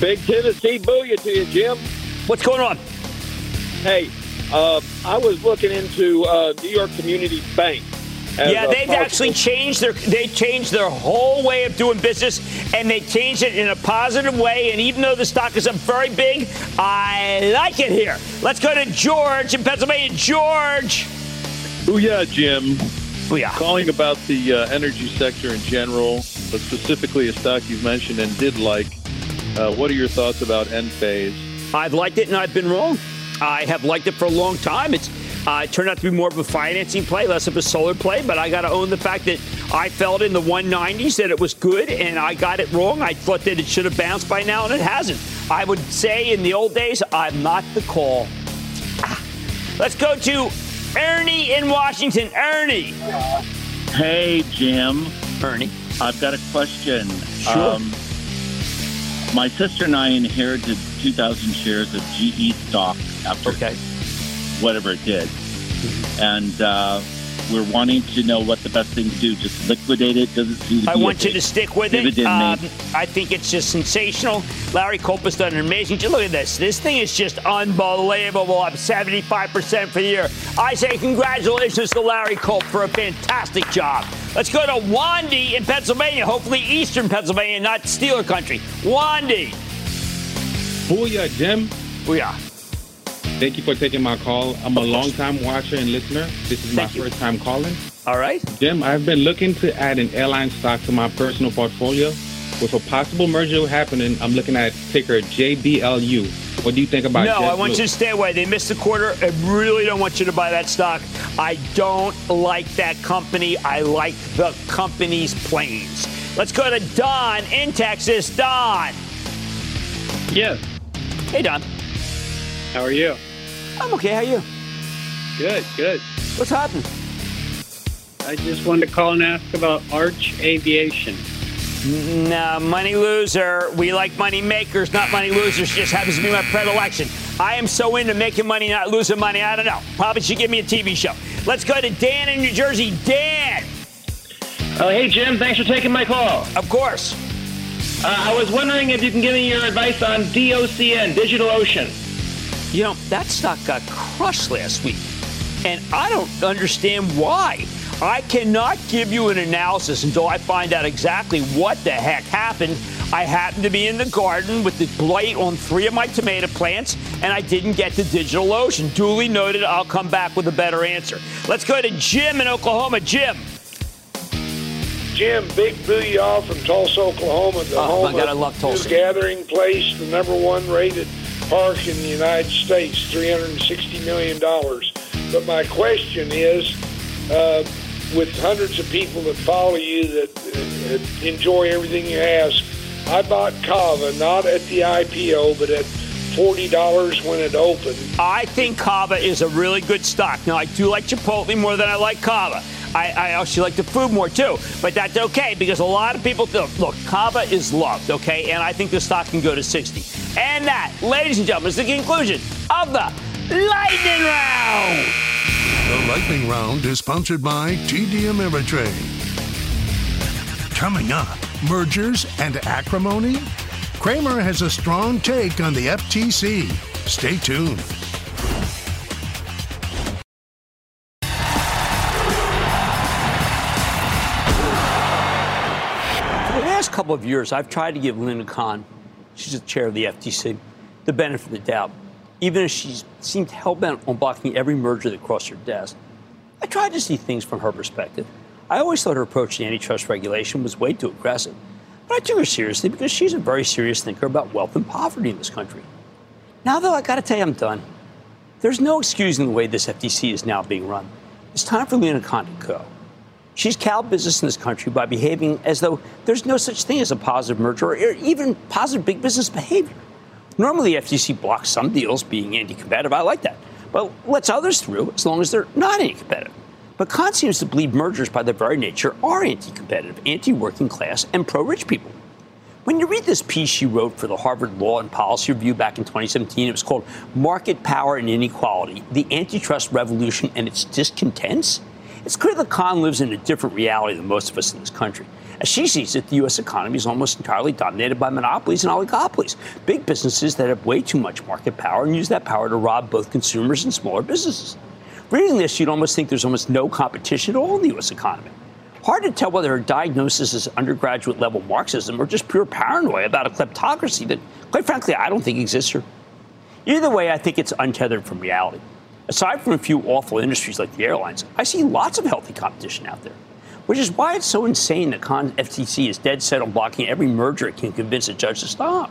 Big 0.00 0.18
Tennessee 0.26 0.80
booyah 0.80 1.22
to 1.22 1.30
you, 1.30 1.44
Jim. 1.46 1.78
What's 2.26 2.42
going 2.42 2.60
on? 2.60 2.76
Hey, 3.82 4.10
uh, 4.52 4.80
I 5.04 5.16
was 5.18 5.44
looking 5.44 5.70
into 5.70 6.24
uh, 6.24 6.54
New 6.60 6.70
York 6.70 6.90
Community 6.96 7.40
Bank. 7.54 7.84
Yeah, 8.36 8.66
they've 8.66 8.90
actually 8.90 9.32
changed 9.32 9.80
their 9.80 9.92
they 9.92 10.26
changed 10.26 10.72
their 10.72 10.90
whole 10.90 11.44
way 11.44 11.64
of 11.64 11.76
doing 11.76 11.98
business, 11.98 12.40
and 12.74 12.90
they 12.90 13.00
changed 13.00 13.42
it 13.42 13.56
in 13.56 13.68
a 13.68 13.76
positive 13.76 14.38
way. 14.38 14.72
And 14.72 14.80
even 14.80 15.02
though 15.02 15.14
the 15.14 15.24
stock 15.24 15.56
is 15.56 15.66
up 15.66 15.76
very 15.76 16.10
big, 16.10 16.48
I 16.78 17.52
like 17.54 17.78
it 17.80 17.92
here. 17.92 18.18
Let's 18.42 18.60
go 18.60 18.74
to 18.74 18.84
George 18.86 19.54
in 19.54 19.62
Pennsylvania. 19.62 20.10
George. 20.16 21.06
Oh 21.86 21.98
yeah, 21.98 22.24
Jim. 22.24 22.76
Booyah. 23.28 23.50
Calling 23.50 23.88
about 23.88 24.18
the 24.26 24.52
uh, 24.52 24.66
energy 24.68 25.08
sector 25.08 25.54
in 25.54 25.60
general, 25.60 26.16
but 26.50 26.60
specifically 26.60 27.28
a 27.28 27.32
stock 27.32 27.62
you've 27.68 27.84
mentioned 27.84 28.18
and 28.18 28.36
did 28.38 28.58
like. 28.58 28.86
Uh, 29.56 29.74
what 29.74 29.90
are 29.90 29.94
your 29.94 30.08
thoughts 30.08 30.42
about 30.42 30.66
Enphase? 30.66 31.72
I've 31.72 31.94
liked 31.94 32.18
it 32.18 32.28
and 32.28 32.36
I've 32.36 32.52
been 32.52 32.68
wrong. 32.68 32.98
I 33.40 33.64
have 33.64 33.84
liked 33.84 34.06
it 34.06 34.14
for 34.14 34.26
a 34.26 34.30
long 34.30 34.56
time. 34.58 34.94
It's 34.94 35.08
uh, 35.46 35.62
it 35.64 35.72
turned 35.72 35.90
out 35.90 35.98
to 35.98 36.02
be 36.02 36.10
more 36.10 36.28
of 36.28 36.38
a 36.38 36.44
financing 36.44 37.04
play, 37.04 37.26
less 37.26 37.46
of 37.46 37.56
a 37.56 37.62
solar 37.62 37.94
play, 37.94 38.22
but 38.26 38.38
I 38.38 38.48
got 38.48 38.62
to 38.62 38.70
own 38.70 38.88
the 38.88 38.96
fact 38.96 39.26
that 39.26 39.38
I 39.72 39.90
felt 39.90 40.22
in 40.22 40.32
the 40.32 40.40
190s 40.40 41.16
that 41.16 41.30
it 41.30 41.38
was 41.38 41.52
good 41.52 41.90
and 41.90 42.18
I 42.18 42.34
got 42.34 42.60
it 42.60 42.72
wrong. 42.72 43.02
I 43.02 43.12
thought 43.12 43.40
that 43.42 43.58
it 43.58 43.66
should 43.66 43.84
have 43.84 43.96
bounced 43.96 44.28
by 44.28 44.42
now 44.42 44.64
and 44.64 44.72
it 44.72 44.80
hasn't. 44.80 45.20
I 45.50 45.64
would 45.64 45.78
say 45.80 46.32
in 46.32 46.42
the 46.42 46.54
old 46.54 46.74
days, 46.74 47.02
I'm 47.12 47.42
not 47.42 47.62
the 47.74 47.82
call. 47.82 48.26
Ah. 49.00 49.22
Let's 49.78 49.94
go 49.94 50.16
to 50.16 50.50
Ernie 50.96 51.52
in 51.52 51.68
Washington. 51.68 52.30
Ernie. 52.34 52.94
Hey, 53.92 54.42
Jim. 54.50 55.06
Ernie. 55.42 55.70
I've 56.00 56.18
got 56.20 56.32
a 56.32 56.40
question. 56.52 57.06
Sure. 57.08 57.74
Um, 57.74 57.90
my 59.34 59.48
sister 59.48 59.84
and 59.84 59.94
I 59.94 60.08
inherited 60.08 60.78
2,000 61.00 61.52
shares 61.52 61.94
of 61.94 62.00
GE 62.14 62.54
stock 62.54 62.96
after 63.26 63.50
okay. 63.50 63.76
Whatever 64.64 64.92
it 64.92 65.04
did. 65.04 65.28
And 66.18 66.58
uh, 66.60 67.02
we're 67.52 67.70
wanting 67.70 68.00
to 68.02 68.22
know 68.22 68.40
what 68.40 68.58
the 68.60 68.70
best 68.70 68.90
thing 68.94 69.10
to 69.10 69.16
do. 69.18 69.36
Just 69.36 69.68
liquidate 69.68 70.16
it. 70.16 70.34
Does 70.34 70.50
it 70.50 70.64
seem 70.64 70.88
I 70.88 70.96
want 70.96 71.22
you 71.22 71.32
to 71.32 71.40
stick 71.40 71.76
with 71.76 71.92
it. 71.92 72.18
Um, 72.20 72.58
I 72.94 73.04
think 73.04 73.30
it's 73.30 73.50
just 73.50 73.70
sensational. 73.70 74.42
Larry 74.72 74.96
Culp 74.96 75.20
has 75.20 75.36
done 75.36 75.52
an 75.52 75.60
amazing 75.60 75.98
job. 75.98 76.12
Look 76.12 76.22
at 76.22 76.30
this. 76.30 76.56
This 76.56 76.80
thing 76.80 76.96
is 76.96 77.14
just 77.14 77.38
unbelievable. 77.44 78.62
Up 78.62 78.72
75% 78.72 79.88
for 79.88 80.00
the 80.00 80.02
year. 80.02 80.28
I 80.58 80.74
say 80.74 80.96
congratulations 80.96 81.90
to 81.90 82.00
Larry 82.00 82.36
Culp 82.36 82.62
for 82.64 82.84
a 82.84 82.88
fantastic 82.88 83.68
job. 83.70 84.06
Let's 84.34 84.50
go 84.50 84.64
to 84.64 84.86
Wandy 84.86 85.52
in 85.52 85.64
Pennsylvania. 85.64 86.24
Hopefully, 86.24 86.60
Eastern 86.60 87.10
Pennsylvania, 87.10 87.60
not 87.60 87.82
Steeler 87.82 88.26
country. 88.26 88.60
Wandy. 88.80 89.50
Booyah, 90.88 91.28
Jim. 91.36 91.68
Booyah. 92.06 92.53
Thank 93.40 93.56
you 93.56 93.62
for 93.64 93.74
taking 93.74 94.00
my 94.00 94.16
call. 94.16 94.56
I'm 94.64 94.76
a 94.76 94.80
long-time 94.80 95.42
watcher 95.42 95.76
and 95.76 95.90
listener. 95.90 96.26
This 96.48 96.64
is 96.64 96.72
my 96.74 96.84
Thank 96.84 96.94
you. 96.94 97.02
first 97.02 97.18
time 97.18 97.38
calling. 97.38 97.74
All 98.06 98.16
right. 98.18 98.42
Jim, 98.60 98.82
I've 98.82 99.04
been 99.04 99.20
looking 99.20 99.54
to 99.56 99.74
add 99.78 99.98
an 99.98 100.08
airline 100.14 100.50
stock 100.50 100.80
to 100.82 100.92
my 100.92 101.08
personal 101.10 101.50
portfolio. 101.50 102.08
With 102.62 102.72
a 102.74 102.80
possible 102.88 103.26
merger 103.26 103.66
happening, 103.66 104.16
I'm 104.22 104.32
looking 104.32 104.54
at 104.54 104.72
ticker 104.92 105.20
JBLU. 105.20 106.64
What 106.64 106.76
do 106.76 106.80
you 106.80 106.86
think 106.86 107.04
about 107.04 107.24
No, 107.24 107.40
JetBlue? 107.40 107.50
I 107.50 107.54
want 107.54 107.72
you 107.72 107.78
to 107.78 107.88
stay 107.88 108.10
away. 108.10 108.32
They 108.32 108.46
missed 108.46 108.68
the 108.68 108.76
quarter. 108.76 109.16
I 109.20 109.32
really 109.42 109.84
don't 109.84 109.98
want 109.98 110.20
you 110.20 110.26
to 110.26 110.32
buy 110.32 110.50
that 110.50 110.68
stock. 110.68 111.02
I 111.36 111.58
don't 111.74 112.16
like 112.28 112.66
that 112.76 112.96
company. 113.02 113.58
I 113.58 113.80
like 113.80 114.14
the 114.36 114.54
company's 114.68 115.34
planes. 115.48 116.06
Let's 116.38 116.52
go 116.52 116.70
to 116.70 116.78
Don 116.94 117.42
in 117.52 117.72
Texas. 117.72 118.34
Don. 118.34 118.94
Yes. 120.32 120.58
Hey, 121.30 121.42
Don. 121.42 121.60
How 122.72 122.82
are 122.82 122.92
you? 122.92 123.16
I'm 123.80 123.92
okay. 123.94 124.10
How 124.10 124.18
are 124.18 124.22
you? 124.22 124.42
Good, 125.38 125.64
good. 125.76 126.00
What's 126.36 126.50
happening? 126.50 126.84
I 128.26 128.36
just 128.36 128.66
wanted 128.66 128.88
to 128.88 128.94
call 128.94 129.12
and 129.12 129.22
ask 129.22 129.52
about 129.54 129.82
Archer 129.92 130.34
Aviation. 130.40 131.16
No, 132.30 132.58
money 132.60 132.94
loser. 132.94 133.70
We 133.76 133.92
like 133.92 134.16
money 134.16 134.40
makers, 134.40 134.92
not 134.92 135.12
money 135.12 135.30
losers. 135.30 135.68
Just 135.68 135.92
happens 135.92 136.16
to 136.16 136.22
be 136.22 136.32
my 136.32 136.40
predilection. 136.42 137.08
I 137.38 137.56
am 137.56 137.66
so 137.66 137.96
into 137.96 138.14
making 138.14 138.46
money, 138.46 138.70
not 138.70 138.88
losing 138.88 139.18
money. 139.18 139.42
I 139.42 139.56
don't 139.56 139.66
know. 139.66 139.80
Probably 139.96 140.22
should 140.22 140.38
give 140.38 140.50
me 140.50 140.60
a 140.60 140.62
TV 140.62 140.96
show. 140.96 141.12
Let's 141.46 141.64
go 141.64 141.78
to 141.78 141.90
Dan 141.90 142.30
in 142.30 142.40
New 142.40 142.52
Jersey. 142.52 142.96
Dan. 143.04 143.64
Oh, 144.80 144.88
hey, 144.88 145.08
Jim. 145.08 145.36
Thanks 145.36 145.58
for 145.58 145.64
taking 145.64 145.92
my 145.92 146.06
call. 146.06 146.46
Of 146.56 146.68
course. 146.70 147.12
Uh, 148.02 148.14
I 148.16 148.34
was 148.34 148.50
wondering 148.50 148.90
if 148.90 149.02
you 149.02 149.10
can 149.10 149.20
give 149.20 149.34
me 149.34 149.50
your 149.50 149.64
advice 149.64 150.02
on 150.02 150.22
DOCN, 150.22 151.12
DigitalOcean. 151.12 152.03
You 152.74 152.82
know, 152.82 152.94
that 153.08 153.26
stock 153.26 153.56
got 153.64 153.82
crushed 153.82 154.50
last 154.50 154.84
week. 154.84 154.96
And 155.64 155.80
I 155.94 156.08
don't 156.08 156.42
understand 156.42 157.16
why. 157.16 157.66
I 158.02 158.22
cannot 158.22 158.78
give 158.88 159.12
you 159.12 159.28
an 159.28 159.38
analysis 159.38 160.02
until 160.02 160.26
I 160.26 160.38
find 160.38 160.72
out 160.72 160.84
exactly 160.84 161.42
what 161.42 161.78
the 161.84 161.92
heck 161.92 162.24
happened. 162.24 162.76
I 163.12 163.22
happened 163.22 163.62
to 163.62 163.70
be 163.70 163.86
in 163.86 163.96
the 163.96 164.06
garden 164.06 164.64
with 164.64 164.76
the 164.80 164.86
blight 164.98 165.36
on 165.36 165.54
three 165.54 165.86
of 165.86 165.94
my 165.94 166.08
tomato 166.08 166.48
plants, 166.48 166.96
and 167.22 167.32
I 167.32 167.42
didn't 167.42 167.74
get 167.74 167.92
the 167.92 168.02
DigitalOcean. 168.02 168.92
Duly 168.96 169.28
noted, 169.28 169.62
I'll 169.62 169.84
come 169.84 170.08
back 170.08 170.34
with 170.34 170.48
a 170.48 170.52
better 170.52 170.84
answer. 170.84 171.20
Let's 171.48 171.64
go 171.64 171.80
to 171.80 171.90
Jim 171.90 172.40
in 172.40 172.48
Oklahoma. 172.48 172.98
Jim. 172.98 173.36
Jim, 175.14 175.46
big 175.54 175.76
booyah 175.86 176.42
from 176.42 176.58
Tulsa, 176.64 177.02
Oklahoma, 177.02 177.62
the 177.62 177.76
oh, 177.76 177.84
home 177.84 178.12
my 178.12 178.18
God, 178.18 178.28
I 178.28 178.32
love 178.32 178.58
Tulsa. 178.58 178.88
gathering 178.88 179.44
place, 179.44 179.96
the 179.96 180.06
number 180.06 180.36
one 180.36 180.68
rated 180.68 181.06
park 181.48 181.86
in 181.86 181.96
the 181.96 182.08
United 182.08 182.50
States, 182.50 183.12
$360 183.12 184.04
million. 184.04 184.38
But 185.32 185.46
my 185.46 185.64
question 185.64 186.28
is, 186.30 186.74
uh, 187.30 187.64
with 188.16 188.38
hundreds 188.40 188.78
of 188.78 188.88
people 188.90 189.22
that 189.22 189.34
follow 189.34 189.76
you 189.76 190.06
that 190.08 191.22
enjoy 191.22 191.68
everything 191.68 192.06
you 192.06 192.18
ask, 192.18 192.64
I 193.08 193.22
bought 193.22 193.52
Cava 193.62 194.12
not 194.18 194.46
at 194.46 194.62
the 194.62 194.80
IPO, 194.80 195.58
but 195.58 195.70
at 195.70 195.84
$40 195.84 197.28
when 197.28 197.40
it 197.40 197.54
opened. 197.54 197.96
I 198.18 198.44
think 198.46 198.78
Cava 198.78 199.16
is 199.16 199.42
a 199.42 199.48
really 199.48 199.80
good 199.80 200.04
stock. 200.04 200.40
Now, 200.46 200.56
I 200.56 200.64
do 200.64 200.88
like 200.88 201.04
Chipotle 201.04 201.56
more 201.58 201.76
than 201.76 201.88
I 201.88 201.96
like 201.96 202.20
Cava. 202.22 202.62
I, 202.94 203.08
I 203.10 203.28
actually 203.30 203.62
like 203.62 203.76
the 203.76 203.84
food 203.84 204.12
more 204.12 204.28
too, 204.28 204.56
but 204.80 204.94
that's 204.94 205.16
okay 205.16 205.54
because 205.58 205.80
a 205.80 205.84
lot 205.84 206.14
of 206.14 206.22
people 206.22 206.46
think, 206.46 206.78
look, 206.78 206.94
Cava 207.06 207.40
is 207.40 207.72
loved, 207.72 208.10
okay, 208.10 208.52
and 208.52 208.62
I 208.62 208.72
think 208.72 208.92
the 208.92 209.00
stock 209.00 209.26
can 209.26 209.40
go 209.40 209.54
to 209.54 209.62
60. 209.62 210.23
And 210.36 210.64
that, 210.66 210.92
ladies 211.00 211.38
and 211.38 211.46
gentlemen, 211.46 211.68
is 211.68 211.76
the 211.76 211.84
conclusion 211.84 212.40
of 212.70 212.92
the 212.92 213.12
Lightning 213.54 214.24
Round. 214.24 215.06
The 215.88 216.06
Lightning 216.08 216.48
Round 216.48 216.84
is 216.84 216.98
sponsored 216.98 217.42
by 217.42 217.76
TD 217.86 218.32
Ameritrade. 218.32 219.10
Coming 220.74 221.12
up, 221.12 221.38
mergers 221.68 222.26
and 222.40 222.56
acrimony? 222.66 223.38
Cramer 224.00 224.40
has 224.40 224.62
a 224.62 224.68
strong 224.68 225.20
take 225.20 225.60
on 225.60 225.72
the 225.72 225.86
FTC. 225.86 226.68
Stay 227.08 227.36
tuned. 227.36 227.80
For 236.50 236.60
the 236.60 236.66
last 236.66 236.90
couple 236.90 237.14
of 237.14 237.24
years, 237.24 237.52
I've 237.52 237.68
tried 237.68 237.94
to 237.94 238.00
give 238.00 238.18
Lina 238.18 238.44
Khan, 238.44 238.84
she's 239.34 239.58
the 239.58 239.66
chair 239.66 239.86
of 239.86 239.94
the 239.94 240.04
FTC, 240.04 240.56
the 241.04 241.12
benefit 241.12 241.46
of 241.46 241.52
the 241.52 241.58
doubt, 241.58 241.90
even 242.40 242.64
as 242.64 242.70
she 242.70 243.02
seemed 243.20 243.50
hell 243.50 243.74
bent 243.74 244.06
on 244.06 244.16
blocking 244.16 244.56
every 244.56 244.74
merger 244.74 245.10
that 245.10 245.22
crossed 245.22 245.48
her 245.48 245.56
desk. 245.56 245.96
I 246.62 246.66
tried 246.66 246.92
to 246.92 247.00
see 247.00 247.16
things 247.16 247.44
from 247.44 247.60
her 247.60 247.72
perspective. 247.72 248.26
I 248.70 248.78
always 248.78 249.02
thought 249.02 249.16
her 249.16 249.22
approach 249.22 249.58
to 249.58 249.64
antitrust 249.64 250.08
regulation 250.08 250.62
was 250.62 250.78
way 250.78 250.92
too 250.92 251.08
aggressive. 251.08 251.54
But 252.08 252.16
I 252.16 252.18
took 252.20 252.38
her 252.38 252.44
seriously 252.44 252.88
because 252.88 253.10
she's 253.10 253.34
a 253.34 253.38
very 253.38 253.64
serious 253.64 254.02
thinker 254.02 254.26
about 254.26 254.52
wealth 254.52 254.76
and 254.76 254.86
poverty 254.86 255.30
in 255.30 255.38
this 255.38 255.50
country. 255.50 255.82
Now, 256.64 256.80
though, 256.80 256.94
I 256.94 257.02
got 257.02 257.16
to 257.16 257.22
tell 257.22 257.36
you, 257.36 257.42
I'm 257.42 257.52
done. 257.52 257.82
There's 258.60 258.80
no 258.80 258.98
excusing 258.98 259.46
the 259.46 259.52
way 259.52 259.66
this 259.66 259.86
FTC 259.86 260.32
is 260.32 260.46
now 260.46 260.62
being 260.62 260.88
run. 260.88 261.06
It's 261.52 261.64
time 261.64 261.86
for 261.86 261.98
Khan 262.20 262.46
to 262.46 262.66
go. 262.66 262.84
She's 263.54 263.76
cowed 263.76 264.10
business 264.10 264.42
in 264.42 264.46
this 264.46 264.56
country 264.56 264.90
by 264.90 265.06
behaving 265.06 265.60
as 265.64 265.80
though 265.80 266.00
there's 266.24 266.44
no 266.44 266.56
such 266.56 266.84
thing 266.84 267.00
as 267.00 267.12
a 267.12 267.16
positive 267.16 267.60
merger 267.60 267.90
or 267.90 267.94
even 267.96 268.56
positive 268.68 269.06
big 269.06 269.22
business 269.22 269.48
behavior. 269.48 269.94
Normally, 270.58 270.94
the 270.94 271.02
FTC 271.02 271.40
blocks 271.40 271.68
some 271.68 271.92
deals 271.92 272.22
being 272.22 272.56
anti 272.56 272.74
competitive. 272.74 273.12
I 273.12 273.20
like 273.20 273.42
that. 273.42 273.56
But 273.92 274.10
lets 274.26 274.48
others 274.48 274.80
through 274.80 275.12
as 275.14 275.24
long 275.24 275.40
as 275.40 275.50
they're 275.50 275.68
not 275.76 276.00
anti 276.00 276.14
competitive. 276.14 276.52
But 276.96 277.08
Khan 277.08 277.32
seems 277.32 277.58
to 277.58 277.66
believe 277.66 277.92
mergers, 277.92 278.28
by 278.28 278.44
their 278.44 278.54
very 278.54 278.76
nature, 278.76 279.16
are 279.22 279.42
anti 279.42 279.72
competitive, 279.72 280.20
anti 280.26 280.52
working 280.52 280.88
class, 280.88 281.26
and 281.32 281.46
pro 281.46 281.62
rich 281.62 281.86
people. 281.86 282.10
When 282.84 283.00
you 283.00 283.06
read 283.06 283.24
this 283.24 283.40
piece 283.40 283.70
she 283.70 283.86
wrote 283.86 284.18
for 284.18 284.26
the 284.26 284.36
Harvard 284.36 284.78
Law 284.78 285.00
and 285.00 285.10
Policy 285.10 285.52
Review 285.52 285.74
back 285.74 285.96
in 285.96 286.04
2017, 286.04 286.68
it 286.68 286.70
was 286.70 286.82
called 286.82 287.06
Market 287.34 287.82
Power 287.82 288.16
and 288.16 288.28
Inequality 288.28 289.02
The 289.10 289.26
Antitrust 289.30 289.90
Revolution 289.90 290.50
and 290.54 290.68
Its 290.68 290.84
Discontents. 290.84 291.80
It's 292.24 292.36
clear 292.36 292.54
that 292.54 292.70
Khan 292.70 293.02
lives 293.02 293.20
in 293.20 293.34
a 293.34 293.36
different 293.36 293.76
reality 293.76 294.16
than 294.16 294.26
most 294.26 294.50
of 294.50 294.56
us 294.56 294.72
in 294.72 294.80
this 294.80 294.88
country. 294.88 295.26
As 295.60 295.68
she 295.68 295.86
sees 295.86 296.16
it, 296.16 296.26
the 296.28 296.36
U.S. 296.36 296.58
economy 296.58 296.96
is 296.96 297.06
almost 297.06 297.38
entirely 297.38 297.70
dominated 297.70 298.18
by 298.18 298.30
monopolies 298.30 298.82
and 298.82 298.90
oligopolies, 298.90 299.56
big 299.84 300.06
businesses 300.06 300.54
that 300.56 300.68
have 300.68 300.86
way 300.86 301.02
too 301.02 301.18
much 301.18 301.44
market 301.44 301.76
power 301.76 302.04
and 302.04 302.16
use 302.16 302.30
that 302.30 302.44
power 302.46 302.70
to 302.70 302.76
rob 302.76 303.10
both 303.10 303.30
consumers 303.30 303.84
and 303.84 303.92
smaller 303.92 304.22
businesses. 304.22 304.78
Reading 305.30 305.58
this, 305.58 305.78
you'd 305.78 305.90
almost 305.90 306.16
think 306.16 306.30
there's 306.30 306.46
almost 306.46 306.70
no 306.70 306.88
competition 306.88 307.56
at 307.56 307.58
all 307.58 307.76
in 307.76 307.82
the 307.82 307.88
U.S. 307.88 308.10
economy. 308.10 308.50
Hard 309.02 309.22
to 309.24 309.30
tell 309.30 309.50
whether 309.50 309.68
her 309.68 309.78
diagnosis 309.78 310.54
is 310.54 310.66
undergraduate 310.78 311.38
level 311.38 311.60
Marxism 311.62 312.18
or 312.18 312.24
just 312.24 312.48
pure 312.48 312.64
paranoia 312.64 313.26
about 313.26 313.46
a 313.46 313.50
kleptocracy 313.50 314.26
that, 314.28 314.38
quite 314.70 314.86
frankly, 314.86 315.14
I 315.14 315.28
don't 315.28 315.42
think 315.42 315.58
exists 315.58 315.92
here. 315.92 316.02
Either 316.86 317.10
way, 317.10 317.30
I 317.30 317.36
think 317.36 317.58
it's 317.58 317.74
untethered 317.78 318.24
from 318.24 318.40
reality. 318.40 318.80
Aside 319.26 319.62
from 319.62 319.72
a 319.72 319.78
few 319.78 320.00
awful 320.02 320.38
industries 320.38 320.78
like 320.78 320.94
the 320.96 321.04
airlines, 321.04 321.46
I 321.56 321.62
see 321.62 321.82
lots 321.82 322.18
of 322.18 322.26
healthy 322.26 322.52
competition 322.52 323.06
out 323.06 323.22
there, 323.22 323.32
which 323.86 323.98
is 323.98 324.12
why 324.12 324.36
it's 324.36 324.44
so 324.44 324.66
insane 324.66 325.10
that 325.10 325.22
Khan 325.22 325.52
FTC 325.52 326.10
is 326.10 326.18
dead 326.18 326.42
set 326.42 326.60
on 326.60 326.72
blocking 326.72 327.08
every 327.08 327.26
merger 327.26 327.68
it 327.68 327.78
can 327.78 327.92
convince 327.92 328.28
a 328.28 328.34
judge 328.34 328.60
to 328.60 328.68
stop. 328.68 329.10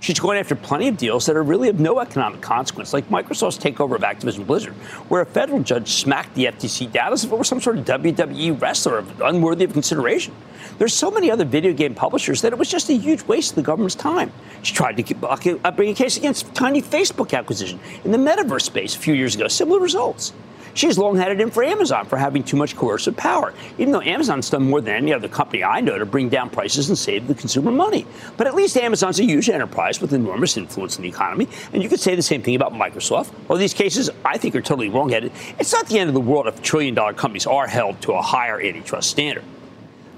She's 0.00 0.20
going 0.20 0.38
after 0.38 0.54
plenty 0.54 0.88
of 0.88 0.96
deals 0.96 1.26
that 1.26 1.36
are 1.36 1.42
really 1.42 1.68
of 1.68 1.80
no 1.80 2.00
economic 2.00 2.40
consequence, 2.40 2.92
like 2.92 3.08
Microsoft's 3.08 3.58
takeover 3.58 3.96
of 3.96 4.02
Activision 4.02 4.46
Blizzard, 4.46 4.74
where 5.08 5.22
a 5.22 5.26
federal 5.26 5.62
judge 5.62 5.88
smacked 5.88 6.34
the 6.34 6.44
FTC 6.46 6.92
down 6.92 7.12
as 7.12 7.24
if 7.24 7.32
it 7.32 7.36
were 7.36 7.44
some 7.44 7.60
sort 7.60 7.78
of 7.78 7.84
WWE 7.86 8.60
wrestler 8.60 9.04
unworthy 9.24 9.64
of 9.64 9.72
consideration. 9.72 10.34
There's 10.78 10.92
so 10.92 11.10
many 11.10 11.30
other 11.30 11.44
video 11.44 11.72
game 11.72 11.94
publishers 11.94 12.42
that 12.42 12.52
it 12.52 12.58
was 12.58 12.68
just 12.68 12.90
a 12.90 12.94
huge 12.94 13.22
waste 13.22 13.52
of 13.52 13.56
the 13.56 13.62
government's 13.62 13.94
time. 13.94 14.32
She 14.62 14.74
tried 14.74 14.96
to 14.98 15.26
uh, 15.26 15.70
bring 15.70 15.90
a 15.90 15.94
case 15.94 16.16
against 16.16 16.54
tiny 16.54 16.82
Facebook 16.82 17.36
acquisition 17.36 17.80
in 18.04 18.12
the 18.12 18.18
metaverse 18.18 18.62
space 18.62 18.94
a 18.94 18.98
few 18.98 19.14
years 19.14 19.34
ago. 19.34 19.48
Similar 19.48 19.80
results. 19.80 20.32
She's 20.76 20.98
long 20.98 21.16
had 21.16 21.32
it 21.32 21.40
in 21.40 21.50
for 21.50 21.64
Amazon 21.64 22.04
for 22.04 22.18
having 22.18 22.42
too 22.42 22.58
much 22.58 22.76
coercive 22.76 23.16
power, 23.16 23.54
even 23.78 23.92
though 23.92 24.02
Amazon's 24.02 24.50
done 24.50 24.68
more 24.68 24.82
than 24.82 24.94
any 24.94 25.10
other 25.10 25.26
company 25.26 25.64
I 25.64 25.80
know 25.80 25.98
to 25.98 26.04
bring 26.04 26.28
down 26.28 26.50
prices 26.50 26.90
and 26.90 26.98
save 26.98 27.28
the 27.28 27.34
consumer 27.34 27.72
money. 27.72 28.06
But 28.36 28.46
at 28.46 28.54
least 28.54 28.76
Amazon's 28.76 29.18
a 29.18 29.24
huge 29.24 29.48
enterprise 29.48 30.02
with 30.02 30.12
enormous 30.12 30.58
influence 30.58 30.98
in 30.98 31.02
the 31.02 31.08
economy, 31.08 31.48
and 31.72 31.82
you 31.82 31.88
could 31.88 31.98
say 31.98 32.14
the 32.14 32.20
same 32.20 32.42
thing 32.42 32.56
about 32.56 32.74
Microsoft. 32.74 33.32
All 33.48 33.56
these 33.56 33.72
cases, 33.72 34.10
I 34.22 34.36
think, 34.36 34.54
are 34.54 34.60
totally 34.60 34.90
wrong-headed. 34.90 35.32
It's 35.58 35.72
not 35.72 35.86
the 35.86 35.98
end 35.98 36.08
of 36.08 36.14
the 36.14 36.20
world 36.20 36.46
if 36.46 36.60
trillion-dollar 36.60 37.14
companies 37.14 37.46
are 37.46 37.66
held 37.66 38.02
to 38.02 38.12
a 38.12 38.20
higher 38.20 38.60
antitrust 38.60 39.08
standard. 39.08 39.44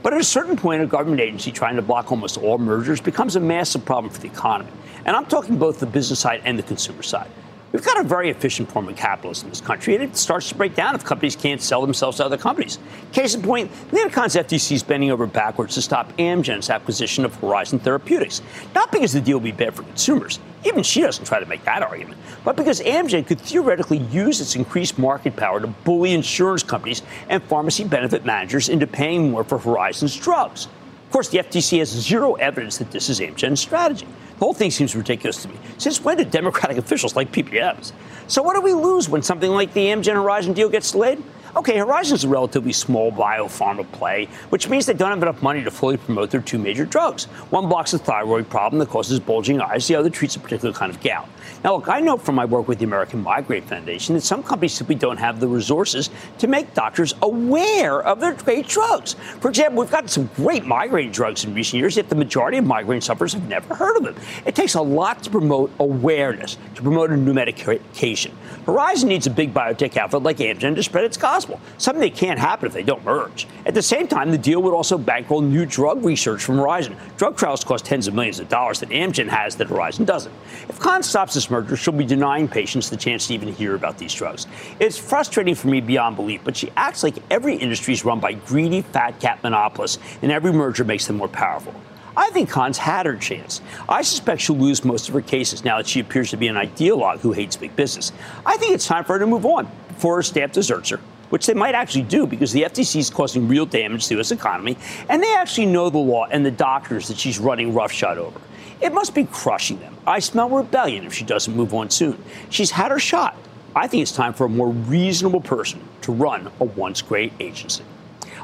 But 0.03 0.13
at 0.13 0.21
a 0.21 0.25
certain 0.25 0.57
point, 0.57 0.83
a 0.83 0.87
government 0.87 1.21
agency 1.21 1.53
trying 1.53 1.77
to 1.77 1.83
block 1.83 2.11
almost 2.11 2.37
all 2.37 2.59
mergers 2.59 3.01
becomes 3.01 3.37
a 3.37 3.41
massive 3.41 3.85
problem 3.85 4.13
for 4.13 4.21
the 4.21 4.27
economy. 4.27 4.73
And 5.05 5.15
I'm 5.15 5.27
talking 5.27 5.57
both 5.57 5.79
the 5.79 5.87
business 5.87 6.19
side 6.19 6.43
and 6.45 6.59
the 6.59 6.65
consumer 6.65 7.05
side. 7.05 7.31
We've 7.71 7.85
got 7.85 8.01
a 8.01 8.03
very 8.03 8.31
efficient 8.31 8.73
form 8.73 8.89
of 8.89 8.97
capitalism 8.97 9.47
in 9.47 9.51
this 9.51 9.61
country, 9.61 9.95
and 9.95 10.03
it 10.03 10.17
starts 10.17 10.49
to 10.49 10.55
break 10.55 10.75
down 10.75 10.95
if 10.95 11.05
companies 11.05 11.37
can't 11.37 11.61
sell 11.61 11.83
themselves 11.83 12.17
to 12.17 12.25
other 12.25 12.39
companies. 12.39 12.79
Case 13.13 13.35
in 13.35 13.43
point, 13.43 13.71
Lina 13.93 14.09
Khan's 14.09 14.37
FTC 14.37 14.73
is 14.73 14.83
bending 14.83 15.11
over 15.11 15.27
backwards 15.27 15.75
to 15.75 15.83
stop 15.83 16.11
Amgen's 16.17 16.71
acquisition 16.71 17.27
of 17.27 17.35
Horizon 17.35 17.79
Therapeutics. 17.79 18.41
Not 18.75 18.91
because 18.91 19.13
the 19.13 19.21
deal 19.21 19.37
will 19.37 19.45
be 19.45 19.53
bad 19.53 19.75
for 19.75 19.83
consumers, 19.83 20.41
even 20.65 20.83
she 20.83 21.03
doesn't 21.03 21.27
try 21.27 21.41
to 21.41 21.47
make 21.47 21.63
that 21.67 21.83
argument, 21.83 22.19
but 22.43 22.57
because 22.57 22.81
Amgen 22.81 23.27
could 23.27 23.41
theoretically 23.41 23.99
use 23.99 24.41
its 24.41 24.57
increased 24.57 24.99
market 24.99 25.37
power 25.37 25.61
to 25.61 25.67
bully 25.67 26.15
insurance 26.15 26.63
companies 26.63 27.03
and 27.29 27.43
pharmacy 27.45 27.85
benefit 27.85 28.25
managers 28.25 28.71
into 28.71 28.87
paying 28.87 29.31
more 29.31 29.45
for 29.45 29.59
Horizon's 29.59 30.17
drugs. 30.17 30.69
Of 31.05 31.13
course, 31.13 31.29
the 31.29 31.39
FTC 31.39 31.79
has 31.79 31.91
zero 31.91 32.35
evidence 32.35 32.79
that 32.79 32.91
this 32.91 33.11
is 33.11 33.21
Amgen's 33.21 33.61
strategy. 33.61 34.07
The 34.39 34.45
whole 34.45 34.55
thing 34.55 34.71
seems 34.71 34.95
ridiculous 34.95 35.43
to 35.43 35.49
me. 35.49 35.57
Since 35.79 36.05
when 36.05 36.17
did 36.17 36.31
Democratic 36.31 36.79
officials 36.79 37.17
like 37.17 37.33
PBMs? 37.33 37.91
So 38.29 38.41
what 38.41 38.55
do 38.55 38.61
we 38.61 38.73
lose 38.73 39.09
when 39.09 39.21
something 39.21 39.51
like 39.51 39.73
the 39.75 39.87
Amgen 39.87 40.15
Horizon 40.15 40.53
deal 40.53 40.69
gets 40.69 40.93
delayed? 40.93 41.21
Okay, 41.57 41.77
Horizon 41.77 42.15
is 42.15 42.23
a 42.23 42.29
relatively 42.29 42.73
small 42.73 43.11
biopharma 43.11 43.91
play, 43.91 44.27
which 44.51 44.69
means 44.69 44.87
they 44.87 44.93
don't 44.93 45.11
have 45.11 45.23
enough 45.23 45.43
money 45.43 45.65
to 45.65 45.73
fully 45.73 45.97
promote 45.97 46.31
their 46.31 46.41
two 46.41 46.59
major 46.59 46.85
drugs. 46.85 47.25
One 47.51 47.69
blocks 47.69 47.95
a 47.95 47.99
thyroid 47.99 48.49
problem 48.49 48.79
that 48.79 48.91
causes 48.91 49.19
bulging 49.19 49.61
eyes, 49.61 49.89
the 49.89 49.97
other 49.97 50.11
treats 50.11 50.37
a 50.37 50.41
particular 50.41 50.73
kind 50.73 50.95
of 50.95 51.01
gout. 51.01 51.29
Now, 51.65 51.75
look, 51.75 51.89
I 51.89 51.99
know 51.99 52.17
from 52.17 52.37
my 52.37 52.45
work 52.45 52.69
with 52.69 52.79
the 52.79 52.85
American 52.85 53.21
Migraine 53.21 53.65
Foundation 53.65 54.15
that 54.15 54.21
some 54.21 54.45
companies 54.45 54.75
simply 54.75 54.95
don't 54.95 55.17
have 55.17 55.41
the 55.41 55.49
resources 55.49 56.09
to 56.39 56.47
make 56.47 56.73
doctors 56.73 57.15
aware 57.21 58.01
of 58.01 58.21
their 58.21 58.35
great 58.35 58.69
drugs. 58.69 59.15
For 59.41 59.49
example, 59.49 59.81
we've 59.81 59.91
got 59.91 60.09
some 60.09 60.31
great 60.37 60.65
migraine 60.65 61.11
drugs 61.11 61.45
in 61.45 61.55
recent 61.55 61.81
years, 61.81 61.97
yet 61.97 62.09
the 62.09 62.15
majority 62.15 62.59
of 62.59 62.65
migraine 62.65 63.01
sufferers 63.01 63.33
have 63.33 63.49
never 63.49 63.75
heard 63.75 63.97
of 63.97 64.05
them. 64.05 64.15
It 64.47 64.55
takes 64.55 64.75
a 64.75 64.83
lot 64.83 65.25
to 65.25 65.31
promote 65.31 65.73
awareness, 65.81 66.59
to 66.77 66.83
promote 66.83 67.11
a 67.11 67.17
new 67.17 67.35
medication. 67.35 68.37
Horizon 68.65 69.09
needs 69.09 69.27
a 69.27 69.31
big 69.31 69.53
biotech 69.53 69.97
outfit 69.97 70.23
like 70.23 70.37
Amgen 70.37 70.77
to 70.77 70.83
spread 70.83 71.05
its 71.05 71.17
gospel, 71.17 71.61
something 71.79 72.03
that 72.03 72.15
can't 72.15 72.39
happen 72.39 72.67
if 72.67 72.73
they 72.73 72.85
don't 72.85 73.05
merge. 73.05 73.49
At 73.67 73.75
the 73.75 73.83
same 73.83 74.07
time, 74.07 74.31
the 74.31 74.39
deal 74.39 74.63
would 74.63 74.75
also 74.75 74.97
bankroll 74.97 75.41
new 75.41 75.67
drug 75.67 76.05
research 76.05 76.45
from 76.45 76.57
Horizon. 76.57 76.97
Drug 77.17 77.37
trials 77.37 77.65
cost 77.65 77.85
tens 77.85 78.07
of 78.07 78.15
millions 78.15 78.39
of 78.39 78.49
dollars 78.49 78.79
that 78.81 78.91
Amgen 78.91 79.29
has 79.29 79.57
that 79.57 79.69
Horizon 79.69 80.05
doesn't. 80.05 80.35
If 80.69 80.79
Khan 80.79 81.03
stops 81.03 81.35
this 81.35 81.48
merger, 81.51 81.77
she'll 81.77 81.95
be 81.95 82.05
denying 82.05 82.49
patients 82.49 82.91
the 82.91 82.97
chance 82.97 83.27
to 83.29 83.35
even 83.35 83.53
hear 83.53 83.75
about 83.75 83.99
these 83.99 84.15
drugs. 84.15 84.47
It's 84.81 84.99
frustrating 84.99 85.55
for 85.55 85.69
me 85.69 85.81
beyond 85.81 86.17
belief, 86.17 86.43
but 86.45 86.57
she 86.57 86.71
acts 86.77 87.03
like 87.03 87.17
every 87.31 87.57
industry 87.57 87.95
is 87.95 88.05
run 88.05 88.21
by 88.21 88.35
greedy 88.35 88.83
fat 88.83 89.21
cat 89.21 89.43
monopolists, 89.43 89.99
and 90.23 90.33
every 90.33 90.53
merger 90.53 90.85
makes 90.85 91.07
them 91.07 91.17
more 91.17 91.29
powerful. 91.29 91.75
I 92.17 92.31
think 92.31 92.51
Khan's 92.51 92.79
had 92.79 93.07
her 93.07 93.17
chance. 93.17 93.61
I 93.89 94.03
suspect 94.03 94.41
she'll 94.41 94.57
lose 94.57 94.85
most 94.85 95.09
of 95.09 95.15
her 95.15 95.21
cases 95.21 95.65
now 95.65 95.77
that 95.77 95.87
she 95.87 96.01
appears 96.01 96.31
to 96.31 96.37
be 96.37 96.49
an 96.49 96.57
ideologue 96.57 97.21
who 97.21 97.33
hates 97.33 97.57
big 97.57 97.77
business. 97.77 98.13
I 98.45 98.57
think 98.57 98.75
it's 98.75 98.87
time 98.87 99.05
for 99.05 99.13
her 99.13 99.19
to 99.21 99.27
move 99.27 99.47
on 99.47 99.71
before 99.89 100.17
her 100.17 100.23
staff 100.23 100.53
deserts 100.53 100.91
her 100.91 101.01
which 101.31 101.47
they 101.47 101.55
might 101.55 101.75
actually 101.75 102.03
do 102.05 102.27
because 102.27 102.53
the 102.53 102.63
FTC 102.63 102.97
is 102.97 103.11
causing 103.11 103.49
real 103.49 103.67
damage 103.67 104.05
to 104.05 104.09
the 104.11 104.15
U.S. 104.17 104.31
economy, 104.31 104.77
and 105.09 105.23
they 105.23 105.35
actually 105.35 105.67
know 105.67 105.91
the 105.91 105.99
law 105.99 106.27
and 106.27 106.45
the 106.45 106.51
doctors 106.51 107.09
that 107.09 107.19
she's 107.19 107.39
running 107.39 107.75
roughshod 107.75 108.19
over. 108.19 108.41
It 108.81 108.93
must 108.93 109.15
be 109.15 109.25
crushing 109.25 109.81
them. 109.81 109.97
I 110.07 110.21
smell 110.21 110.49
rebellion 110.49 111.05
if 111.05 111.13
she 111.13 111.25
doesn't 111.25 111.55
move 111.55 111.75
on 111.75 111.91
soon. 111.91 112.23
She's 112.49 112.71
had 112.71 112.91
her 112.91 112.99
shot. 112.99 113.37
I 113.75 113.87
think 113.87 114.03
it's 114.03 114.13
time 114.13 114.33
for 114.33 114.47
a 114.47 114.49
more 114.49 114.71
reasonable 114.71 115.41
person 115.41 115.81
to 116.03 116.13
run 116.13 116.51
a 116.61 116.65
once 116.65 117.03
great 117.03 117.33
agency. 117.41 117.85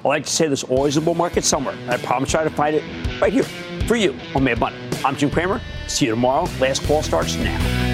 I 0.05 0.09
like 0.09 0.25
to 0.25 0.31
say 0.31 0.47
there's 0.47 0.65
always 0.65 0.97
a 0.97 1.01
bull 1.01 1.15
market 1.15 1.45
somewhere, 1.45 1.75
and 1.75 1.91
I 1.91 1.97
promise 1.99 2.31
try 2.31 2.45
to 2.45 2.51
find 2.51 2.77
it 2.77 2.83
right 3.21 3.33
here 3.33 3.45
for 3.87 3.97
you 3.97 4.19
on 4.35 4.45
Mad 4.45 4.59
Money. 4.59 4.77
I'm 5.05 5.17
Jim 5.17 5.31
Cramer. 5.31 5.61
See 5.87 6.07
you 6.07 6.11
tomorrow. 6.11 6.49
Last 6.61 6.85
call 6.85 7.03
starts 7.03 7.37
now. 7.37 7.94